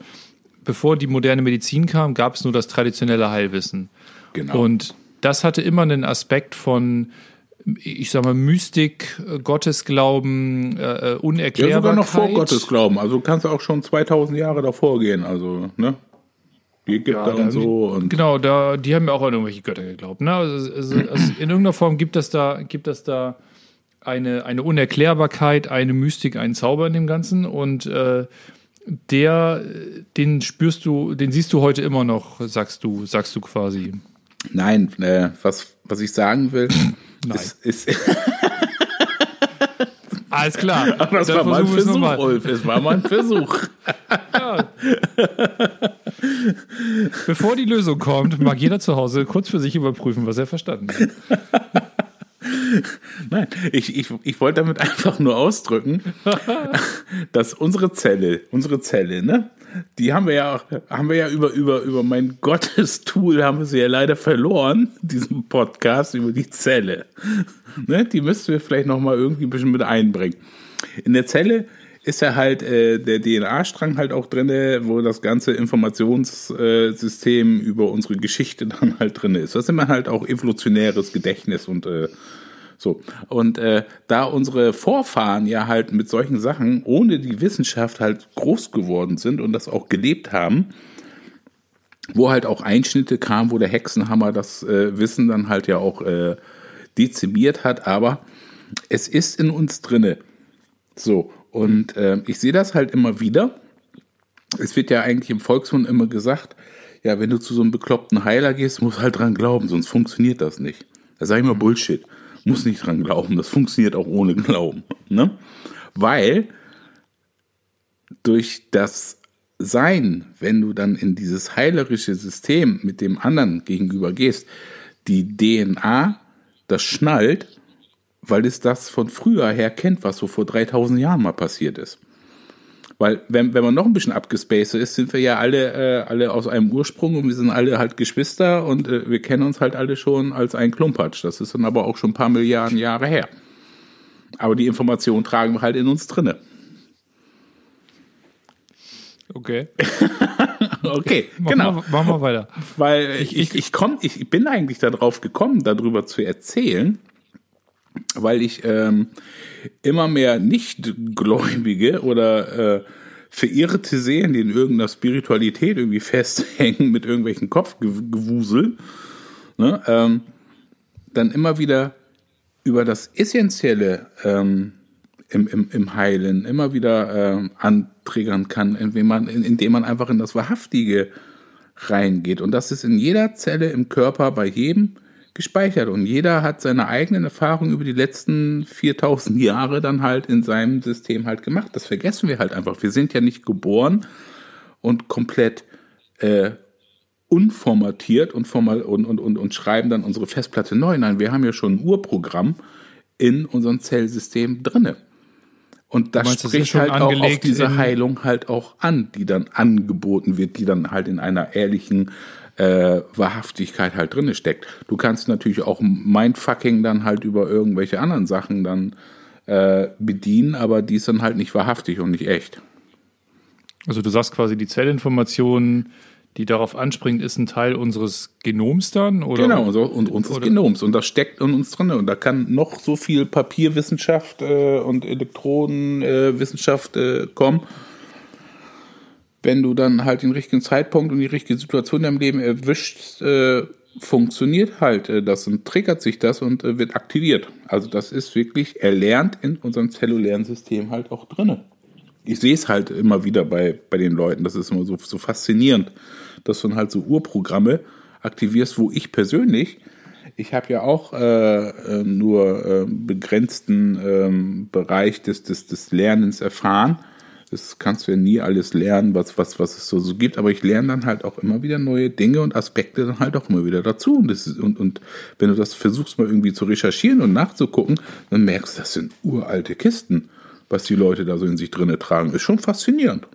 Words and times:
bevor 0.64 0.96
die 0.96 1.06
moderne 1.06 1.42
Medizin 1.42 1.86
kam, 1.86 2.14
gab 2.14 2.34
es 2.34 2.44
nur 2.44 2.52
das 2.52 2.68
traditionelle 2.68 3.30
Heilwissen. 3.30 3.88
Genau. 4.32 4.60
Und 4.60 4.94
das 5.20 5.44
hatte 5.44 5.62
immer 5.62 5.82
einen 5.82 6.04
Aspekt 6.04 6.54
von, 6.54 7.12
ich 7.64 8.10
sag 8.10 8.24
mal, 8.24 8.34
Mystik, 8.34 9.20
äh, 9.26 9.38
Gottesglauben, 9.38 10.76
äh, 10.78 10.82
äh, 10.82 11.10
Ja, 11.12 11.16
Unerklärbarkeit. 11.18 11.82
sogar 11.82 11.94
noch 11.94 12.06
vor 12.06 12.28
Gottes 12.28 12.66
Glauben. 12.66 12.98
Also 12.98 13.16
du 13.16 13.20
kannst 13.20 13.46
auch 13.46 13.60
schon 13.60 13.82
2000 13.82 14.38
Jahre 14.38 14.62
davor 14.62 14.98
gehen. 15.00 15.24
Also, 15.24 15.70
ne? 15.76 15.94
Die 16.86 16.96
Ägypter 16.96 17.28
Ja, 17.28 17.36
da 17.36 17.42
und 17.44 17.50
so. 17.52 17.86
Und 17.86 18.08
Genau, 18.08 18.38
da, 18.38 18.76
die 18.76 18.94
haben 18.94 19.06
ja 19.06 19.12
auch 19.12 19.22
an 19.22 19.32
irgendwelche 19.32 19.62
Götter 19.62 19.84
geglaubt. 19.84 20.20
Ne? 20.20 20.34
Also, 20.34 20.74
also, 20.74 20.96
also 20.96 21.32
in 21.38 21.50
irgendeiner 21.50 21.72
Form 21.72 21.96
gibt 21.96 22.16
es 22.16 22.30
da, 22.30 22.62
gibt 22.62 22.88
es 22.88 23.04
da 23.04 23.36
eine, 24.04 24.44
eine 24.44 24.62
Unerklärbarkeit, 24.62 25.68
eine 25.68 25.92
Mystik, 25.92 26.36
einen 26.36 26.54
Zauber 26.54 26.86
in 26.86 26.92
dem 26.92 27.06
Ganzen. 27.06 27.46
Und 27.46 27.86
äh, 27.86 28.26
der, 29.10 29.62
den 30.16 30.40
spürst 30.40 30.84
du, 30.84 31.14
den 31.14 31.32
siehst 31.32 31.52
du 31.52 31.60
heute 31.60 31.82
immer 31.82 32.04
noch, 32.04 32.40
sagst 32.40 32.84
du, 32.84 33.06
sagst 33.06 33.34
du 33.36 33.40
quasi. 33.40 33.92
Nein, 34.50 34.92
äh, 35.00 35.30
was, 35.42 35.74
was 35.84 36.00
ich 36.00 36.12
sagen 36.12 36.52
will, 36.52 36.68
Nein. 37.26 37.36
ist, 37.36 37.64
ist 37.64 37.88
Alles 40.30 40.56
klar. 40.56 40.94
aber 40.98 41.18
das 41.18 41.26
Dann 41.28 41.36
war 41.36 41.44
mal 41.44 41.60
ein 41.60 41.66
versuchen 41.66 41.74
wir 41.74 41.78
es 41.78 41.84
Versuch, 41.84 42.00
nochmal. 42.00 42.18
Ulf. 42.18 42.44
Es 42.46 42.66
war 42.66 42.80
mal 42.80 42.94
ein 42.94 43.02
Versuch. 43.02 43.58
Bevor 47.26 47.54
die 47.54 47.66
Lösung 47.66 47.98
kommt, 47.98 48.40
mag 48.40 48.58
jeder 48.58 48.80
zu 48.80 48.96
Hause 48.96 49.26
kurz 49.26 49.50
für 49.50 49.60
sich 49.60 49.76
überprüfen, 49.76 50.26
was 50.26 50.38
er 50.38 50.46
verstanden 50.46 50.88
hat. 50.88 51.10
Nein, 53.30 53.46
ich, 53.72 53.96
ich, 53.96 54.12
ich 54.22 54.40
wollte 54.40 54.60
damit 54.62 54.80
einfach 54.80 55.18
nur 55.18 55.36
ausdrücken, 55.36 56.02
dass 57.32 57.54
unsere 57.54 57.92
Zelle, 57.92 58.40
unsere 58.50 58.80
Zelle, 58.80 59.22
ne, 59.22 59.50
die 59.98 60.12
haben 60.12 60.26
wir 60.26 60.34
ja, 60.34 60.56
auch- 60.56 60.64
haben 60.90 61.08
wir 61.08 61.16
ja 61.16 61.28
über, 61.28 61.50
über, 61.52 61.80
über 61.82 62.02
mein 62.02 62.38
Gottestool 62.40 63.42
haben 63.42 63.58
wir 63.58 63.66
sie 63.66 63.78
ja 63.80 63.86
leider 63.86 64.16
verloren, 64.16 64.88
diesen 65.02 65.48
Podcast 65.48 66.14
über 66.14 66.32
die 66.32 66.48
Zelle. 66.50 67.06
Ne, 67.86 68.04
die 68.04 68.20
müssten 68.20 68.52
wir 68.52 68.60
vielleicht 68.60 68.86
nochmal 68.86 69.16
irgendwie 69.16 69.44
ein 69.44 69.50
bisschen 69.50 69.70
mit 69.70 69.82
einbringen. 69.82 70.36
In 71.04 71.12
der 71.14 71.26
Zelle 71.26 71.66
ist 72.04 72.20
ja 72.20 72.34
halt 72.34 72.62
äh, 72.62 72.98
der 72.98 73.22
DNA-Strang 73.22 73.96
halt 73.96 74.12
auch 74.12 74.26
drin, 74.26 74.48
wo 74.86 75.00
das 75.02 75.22
ganze 75.22 75.52
Informationssystem 75.52 77.60
über 77.60 77.92
unsere 77.92 78.16
Geschichte 78.16 78.66
dann 78.66 78.98
halt 78.98 79.22
drin 79.22 79.36
ist. 79.36 79.54
Das 79.54 79.64
ist 79.64 79.68
immer 79.68 79.88
halt 79.88 80.08
auch 80.08 80.26
evolutionäres 80.26 81.12
Gedächtnis 81.12 81.68
und 81.68 81.84
äh, 81.86 82.08
so. 82.76 83.00
Und 83.28 83.58
äh, 83.58 83.84
da 84.08 84.24
unsere 84.24 84.72
Vorfahren 84.72 85.46
ja 85.46 85.68
halt 85.68 85.92
mit 85.92 86.08
solchen 86.08 86.40
Sachen 86.40 86.82
ohne 86.84 87.20
die 87.20 87.40
Wissenschaft 87.40 88.00
halt 88.00 88.28
groß 88.34 88.72
geworden 88.72 89.18
sind 89.18 89.40
und 89.40 89.52
das 89.52 89.68
auch 89.68 89.88
gelebt 89.88 90.32
haben, 90.32 90.70
wo 92.12 92.30
halt 92.30 92.44
auch 92.44 92.60
Einschnitte 92.60 93.18
kamen, 93.18 93.52
wo 93.52 93.58
der 93.58 93.68
Hexenhammer 93.68 94.32
das 94.32 94.64
äh, 94.64 94.98
Wissen 94.98 95.28
dann 95.28 95.48
halt 95.48 95.68
ja 95.68 95.78
auch 95.78 96.02
äh, 96.02 96.34
dezimiert 96.98 97.62
hat, 97.62 97.86
aber 97.86 98.24
es 98.88 99.06
ist 99.06 99.38
in 99.38 99.50
uns 99.50 99.80
drinne. 99.80 100.18
So, 100.96 101.30
und 101.52 101.96
äh, 101.96 102.22
ich 102.26 102.40
sehe 102.40 102.52
das 102.52 102.74
halt 102.74 102.90
immer 102.90 103.20
wieder. 103.20 103.60
Es 104.58 104.74
wird 104.74 104.90
ja 104.90 105.02
eigentlich 105.02 105.30
im 105.30 105.38
Volksmund 105.38 105.86
immer 105.86 106.06
gesagt, 106.06 106.56
ja, 107.02 107.20
wenn 107.20 107.30
du 107.30 107.38
zu 107.38 107.54
so 107.54 107.62
einem 107.62 107.70
bekloppten 107.70 108.24
Heiler 108.24 108.54
gehst, 108.54 108.82
musst 108.82 108.98
du 108.98 109.02
halt 109.02 109.18
dran 109.18 109.34
glauben, 109.34 109.68
sonst 109.68 109.88
funktioniert 109.88 110.40
das 110.40 110.58
nicht. 110.58 110.86
Da 111.18 111.26
sage 111.26 111.40
ich 111.40 111.44
immer 111.44 111.54
Bullshit. 111.54 112.04
Muss 112.44 112.64
nicht 112.64 112.84
dran 112.84 113.04
glauben, 113.04 113.36
das 113.36 113.48
funktioniert 113.48 113.94
auch 113.94 114.06
ohne 114.06 114.34
Glauben. 114.34 114.82
Ne? 115.08 115.38
Weil 115.94 116.48
durch 118.22 118.68
das 118.70 119.18
Sein, 119.58 120.24
wenn 120.40 120.60
du 120.60 120.72
dann 120.72 120.96
in 120.96 121.14
dieses 121.14 121.54
heilerische 121.54 122.14
System 122.14 122.80
mit 122.82 123.00
dem 123.00 123.18
anderen 123.18 123.64
gegenüber 123.64 124.12
gehst, 124.12 124.46
die 125.06 125.36
DNA 125.36 126.20
das 126.66 126.82
schnallt, 126.82 127.60
weil 128.22 128.46
es 128.46 128.60
das 128.60 128.88
von 128.88 129.08
früher 129.08 129.48
her 129.50 129.70
kennt, 129.70 130.04
was 130.04 130.16
so 130.16 130.26
vor 130.26 130.46
3000 130.46 130.98
Jahren 130.98 131.22
mal 131.22 131.32
passiert 131.32 131.78
ist. 131.78 131.98
Weil, 132.98 133.22
wenn, 133.28 133.52
wenn 133.52 133.64
man 133.64 133.74
noch 133.74 133.84
ein 133.84 133.92
bisschen 133.92 134.12
abgespaced 134.12 134.74
ist, 134.74 134.94
sind 134.94 135.12
wir 135.12 135.20
ja 135.20 135.38
alle, 135.38 135.72
äh, 135.72 136.02
alle 136.02 136.32
aus 136.32 136.46
einem 136.46 136.70
Ursprung 136.70 137.16
und 137.16 137.26
wir 137.26 137.34
sind 137.34 137.50
alle 137.50 137.78
halt 137.78 137.96
Geschwister 137.96 138.64
und 138.64 138.86
äh, 138.86 139.10
wir 139.10 139.20
kennen 139.20 139.42
uns 139.42 139.60
halt 139.60 139.74
alle 139.74 139.96
schon 139.96 140.32
als 140.32 140.54
ein 140.54 140.70
Klumpatsch. 140.70 141.24
Das 141.24 141.40
ist 141.40 141.54
dann 141.54 141.64
aber 141.64 141.84
auch 141.84 141.96
schon 141.96 142.10
ein 142.10 142.14
paar 142.14 142.28
Milliarden 142.28 142.78
Jahre 142.78 143.08
her. 143.08 143.28
Aber 144.38 144.54
die 144.54 144.66
Information 144.66 145.24
tragen 145.24 145.54
wir 145.54 145.62
halt 145.62 145.74
in 145.74 145.88
uns 145.88 146.06
drinne. 146.06 146.38
Okay. 149.34 149.68
Okay, 150.82 151.28
Mach 151.38 151.52
genau. 151.52 151.72
Mal, 151.72 151.84
mach 151.90 152.04
mal 152.04 152.20
weiter. 152.20 152.48
Weil 152.76 153.16
ich, 153.20 153.36
ich, 153.36 153.54
ich, 153.54 153.72
komm, 153.72 153.98
ich 154.02 154.28
bin 154.30 154.46
eigentlich 154.46 154.78
darauf 154.78 155.20
gekommen, 155.20 155.62
darüber 155.62 156.06
zu 156.06 156.24
erzählen, 156.24 156.98
weil 158.14 158.42
ich 158.42 158.62
ähm, 158.64 159.08
immer 159.82 160.08
mehr 160.08 160.38
Nichtgläubige 160.38 162.00
oder 162.02 162.76
äh, 162.76 162.84
Verirrte 163.30 163.98
sehen, 163.98 164.32
die 164.34 164.40
in 164.40 164.50
irgendeiner 164.50 164.88
Spiritualität 164.88 165.78
irgendwie 165.78 166.00
festhängen 166.00 166.90
mit 166.90 167.06
irgendwelchen 167.06 167.48
Kopfgewusel, 167.48 168.76
ne, 169.56 169.82
ähm, 169.86 170.20
dann 171.14 171.30
immer 171.30 171.58
wieder 171.58 171.94
über 172.64 172.84
das 172.84 173.10
Essentielle 173.14 174.06
ähm, 174.24 174.72
im, 175.30 175.46
im, 175.48 175.68
im 175.72 175.94
Heilen 175.94 176.44
immer 176.44 176.74
wieder 176.74 177.32
ähm, 177.34 177.50
anträgern 177.56 178.48
kann, 178.48 178.76
indem 178.76 179.06
man, 179.06 179.28
in- 179.28 179.44
indem 179.44 179.72
man 179.72 179.84
einfach 179.84 180.10
in 180.10 180.18
das 180.18 180.34
Wahrhaftige 180.34 181.08
reingeht. 181.76 182.40
Und 182.42 182.50
das 182.50 182.70
ist 182.70 182.84
in 182.84 182.98
jeder 182.98 183.34
Zelle 183.34 183.70
im 183.70 183.88
Körper 183.88 184.30
bei 184.30 184.46
jedem 184.46 184.96
gespeichert. 185.34 185.88
Und 185.88 186.06
jeder 186.06 186.42
hat 186.42 186.60
seine 186.60 186.88
eigenen 186.88 187.24
Erfahrungen 187.24 187.72
über 187.72 187.84
die 187.84 187.92
letzten 187.92 188.66
4000 188.66 189.40
Jahre 189.40 189.80
dann 189.80 190.02
halt 190.02 190.26
in 190.26 190.42
seinem 190.42 190.82
System 190.82 191.26
halt 191.26 191.42
gemacht. 191.42 191.70
Das 191.72 191.86
vergessen 191.86 192.28
wir 192.28 192.38
halt 192.38 192.52
einfach. 192.52 192.82
Wir 192.82 192.90
sind 192.90 193.14
ja 193.14 193.20
nicht 193.20 193.46
geboren 193.46 194.06
und 194.80 195.08
komplett 195.08 195.64
äh, 196.18 196.52
unformatiert 197.28 198.34
und, 198.34 198.46
formal 198.46 198.82
und, 198.82 199.06
und, 199.06 199.18
und, 199.18 199.38
und 199.38 199.54
schreiben 199.54 199.88
dann 199.88 200.04
unsere 200.04 200.26
Festplatte 200.26 200.76
neu. 200.76 200.98
Nein, 200.98 201.18
wir 201.18 201.32
haben 201.32 201.44
ja 201.44 201.52
schon 201.52 201.76
ein 201.76 201.80
Urprogramm 201.84 202.56
in 203.16 203.46
unserem 203.46 203.80
Zellsystem 203.80 204.62
drinne. 204.62 204.96
Und 205.88 206.14
das 206.14 206.26
meinst, 206.26 206.44
das 206.44 206.50
spricht 206.50 206.70
schon 206.70 206.80
halt 206.82 206.90
auch 206.90 207.20
auf 207.20 207.38
diese 207.38 207.76
Heilung 207.76 208.24
halt 208.24 208.48
auch 208.48 208.76
an, 208.78 209.10
die 209.14 209.26
dann 209.26 209.48
angeboten 209.52 210.38
wird, 210.38 210.58
die 210.58 210.64
dann 210.64 210.90
halt 210.90 211.06
in 211.06 211.18
einer 211.18 211.54
ehrlichen 211.54 212.10
äh, 212.56 213.00
Wahrhaftigkeit 213.14 213.94
halt 213.94 214.14
drinne 214.14 214.34
steckt. 214.34 214.66
Du 214.88 214.96
kannst 214.96 215.28
natürlich 215.28 215.62
auch 215.62 215.80
Mindfucking 215.80 216.82
dann 216.82 217.04
halt 217.04 217.24
über 217.24 217.48
irgendwelche 217.48 218.00
anderen 218.00 218.26
Sachen 218.26 218.64
dann 218.64 218.94
äh, 219.46 219.88
bedienen, 219.98 220.54
aber 220.54 220.82
die 220.82 220.96
ist 220.96 221.08
dann 221.08 221.22
halt 221.22 221.36
nicht 221.36 221.54
wahrhaftig 221.54 222.00
und 222.00 222.10
nicht 222.10 222.26
echt. 222.26 222.60
Also 223.86 224.02
du 224.02 224.10
sagst 224.10 224.32
quasi, 224.32 224.56
die 224.56 224.66
Zellinformation, 224.66 225.90
die 226.36 226.46
darauf 226.46 226.76
anspringt, 226.76 227.20
ist 227.22 227.36
ein 227.38 227.46
Teil 227.46 227.74
unseres 227.74 228.36
Genoms 228.42 228.90
dann? 228.90 229.22
Oder? 229.22 229.42
Genau, 229.42 229.70
so, 229.72 229.82
und 229.82 230.10
unseres 230.10 230.38
oder? 230.38 230.46
Genoms. 230.46 230.82
Und 230.82 230.92
das 230.92 231.04
steckt 231.04 231.40
in 231.40 231.52
uns 231.52 231.72
drin. 231.72 231.90
Und 231.90 232.06
da 232.06 232.14
kann 232.14 232.52
noch 232.52 232.78
so 232.78 232.96
viel 232.96 233.26
Papierwissenschaft 233.26 234.40
äh, 234.40 234.78
und 234.78 235.04
Elektronenwissenschaft 235.04 236.96
äh, 236.96 237.26
kommen. 237.34 237.62
Wenn 239.42 239.62
du 239.62 239.74
dann 239.74 240.04
halt 240.04 240.22
den 240.22 240.32
richtigen 240.32 240.62
Zeitpunkt 240.62 241.12
und 241.12 241.18
die 241.18 241.26
richtige 241.26 241.58
Situation 241.58 242.00
in 242.00 242.04
deinem 242.04 242.18
Leben 242.18 242.40
erwischst, 242.40 243.20
äh, 243.22 243.62
funktioniert 243.98 244.80
halt 244.80 245.08
äh, 245.08 245.22
das 245.22 245.46
und 245.46 245.64
triggert 245.64 246.00
sich 246.00 246.18
das 246.18 246.42
und 246.42 246.64
äh, 246.64 246.78
wird 246.78 246.96
aktiviert. 246.96 247.48
Also 247.66 247.88
das 247.88 248.12
ist 248.12 248.34
wirklich 248.34 248.82
erlernt 248.82 249.38
in 249.42 249.56
unserem 249.56 249.90
zellulären 249.90 250.44
System 250.44 250.90
halt 250.90 251.10
auch 251.10 251.28
drinne 251.28 251.64
ich 252.24 252.40
sehe 252.40 252.54
es 252.54 252.68
halt 252.68 252.90
immer 252.90 253.24
wieder 253.24 253.44
bei, 253.44 253.78
bei 253.90 253.98
den 253.98 254.12
Leuten. 254.12 254.44
Das 254.44 254.54
ist 254.54 254.70
immer 254.70 254.84
so, 254.84 254.96
so 254.96 255.18
faszinierend, 255.18 255.92
dass 256.44 256.60
du 256.60 256.68
dann 256.68 256.76
halt 256.76 256.90
so 256.90 257.00
Urprogramme 257.00 257.80
aktivierst, 258.20 258.78
wo 258.78 258.90
ich 258.90 259.12
persönlich, 259.12 259.78
ich 260.36 260.54
habe 260.54 260.72
ja 260.72 260.82
auch 260.82 261.12
äh, 261.12 261.68
äh, 261.68 262.04
nur 262.04 262.64
äh, 262.64 262.86
begrenzten 262.86 264.00
ähm, 264.02 264.68
Bereich 264.70 265.22
des, 265.22 265.42
des, 265.42 265.66
des 265.66 265.92
Lernens 265.92 266.40
erfahren. 266.40 266.98
Das 267.52 267.78
kannst 267.78 268.08
du 268.08 268.12
ja 268.12 268.16
nie 268.16 268.40
alles 268.40 268.74
lernen, 268.74 269.14
was, 269.14 269.38
was, 269.38 269.60
was 269.60 269.76
es 269.76 269.86
so, 269.86 270.00
so 270.00 270.16
gibt, 270.16 270.38
aber 270.38 270.50
ich 270.50 270.62
lerne 270.62 270.88
dann 270.88 271.06
halt 271.06 271.24
auch 271.24 271.38
immer 271.38 271.62
wieder 271.62 271.78
neue 271.78 272.10
Dinge 272.10 272.40
und 272.40 272.56
Aspekte 272.56 273.06
dann 273.06 273.20
halt 273.20 273.36
auch 273.36 273.48
immer 273.48 273.64
wieder 273.64 273.82
dazu. 273.82 274.16
Und, 274.16 274.30
ist, 274.30 274.58
und, 274.58 274.80
und 274.80 275.00
wenn 275.38 275.50
du 275.50 275.54
das 275.54 275.74
versuchst 275.74 276.18
mal 276.18 276.26
irgendwie 276.26 276.52
zu 276.52 276.64
recherchieren 276.64 277.20
und 277.20 277.32
nachzugucken, 277.32 278.00
dann 278.30 278.44
merkst 278.44 278.76
du, 278.76 278.80
das 278.80 278.92
sind 278.94 279.12
uralte 279.22 279.76
Kisten 279.76 280.28
was 280.72 280.84
die 280.84 280.96
Leute 280.96 281.24
da 281.24 281.38
so 281.38 281.46
in 281.46 281.56
sich 281.56 281.70
drinne 281.70 281.98
tragen. 281.98 282.32
Ist 282.32 282.42
schon 282.42 282.58
faszinierend. 282.58 283.28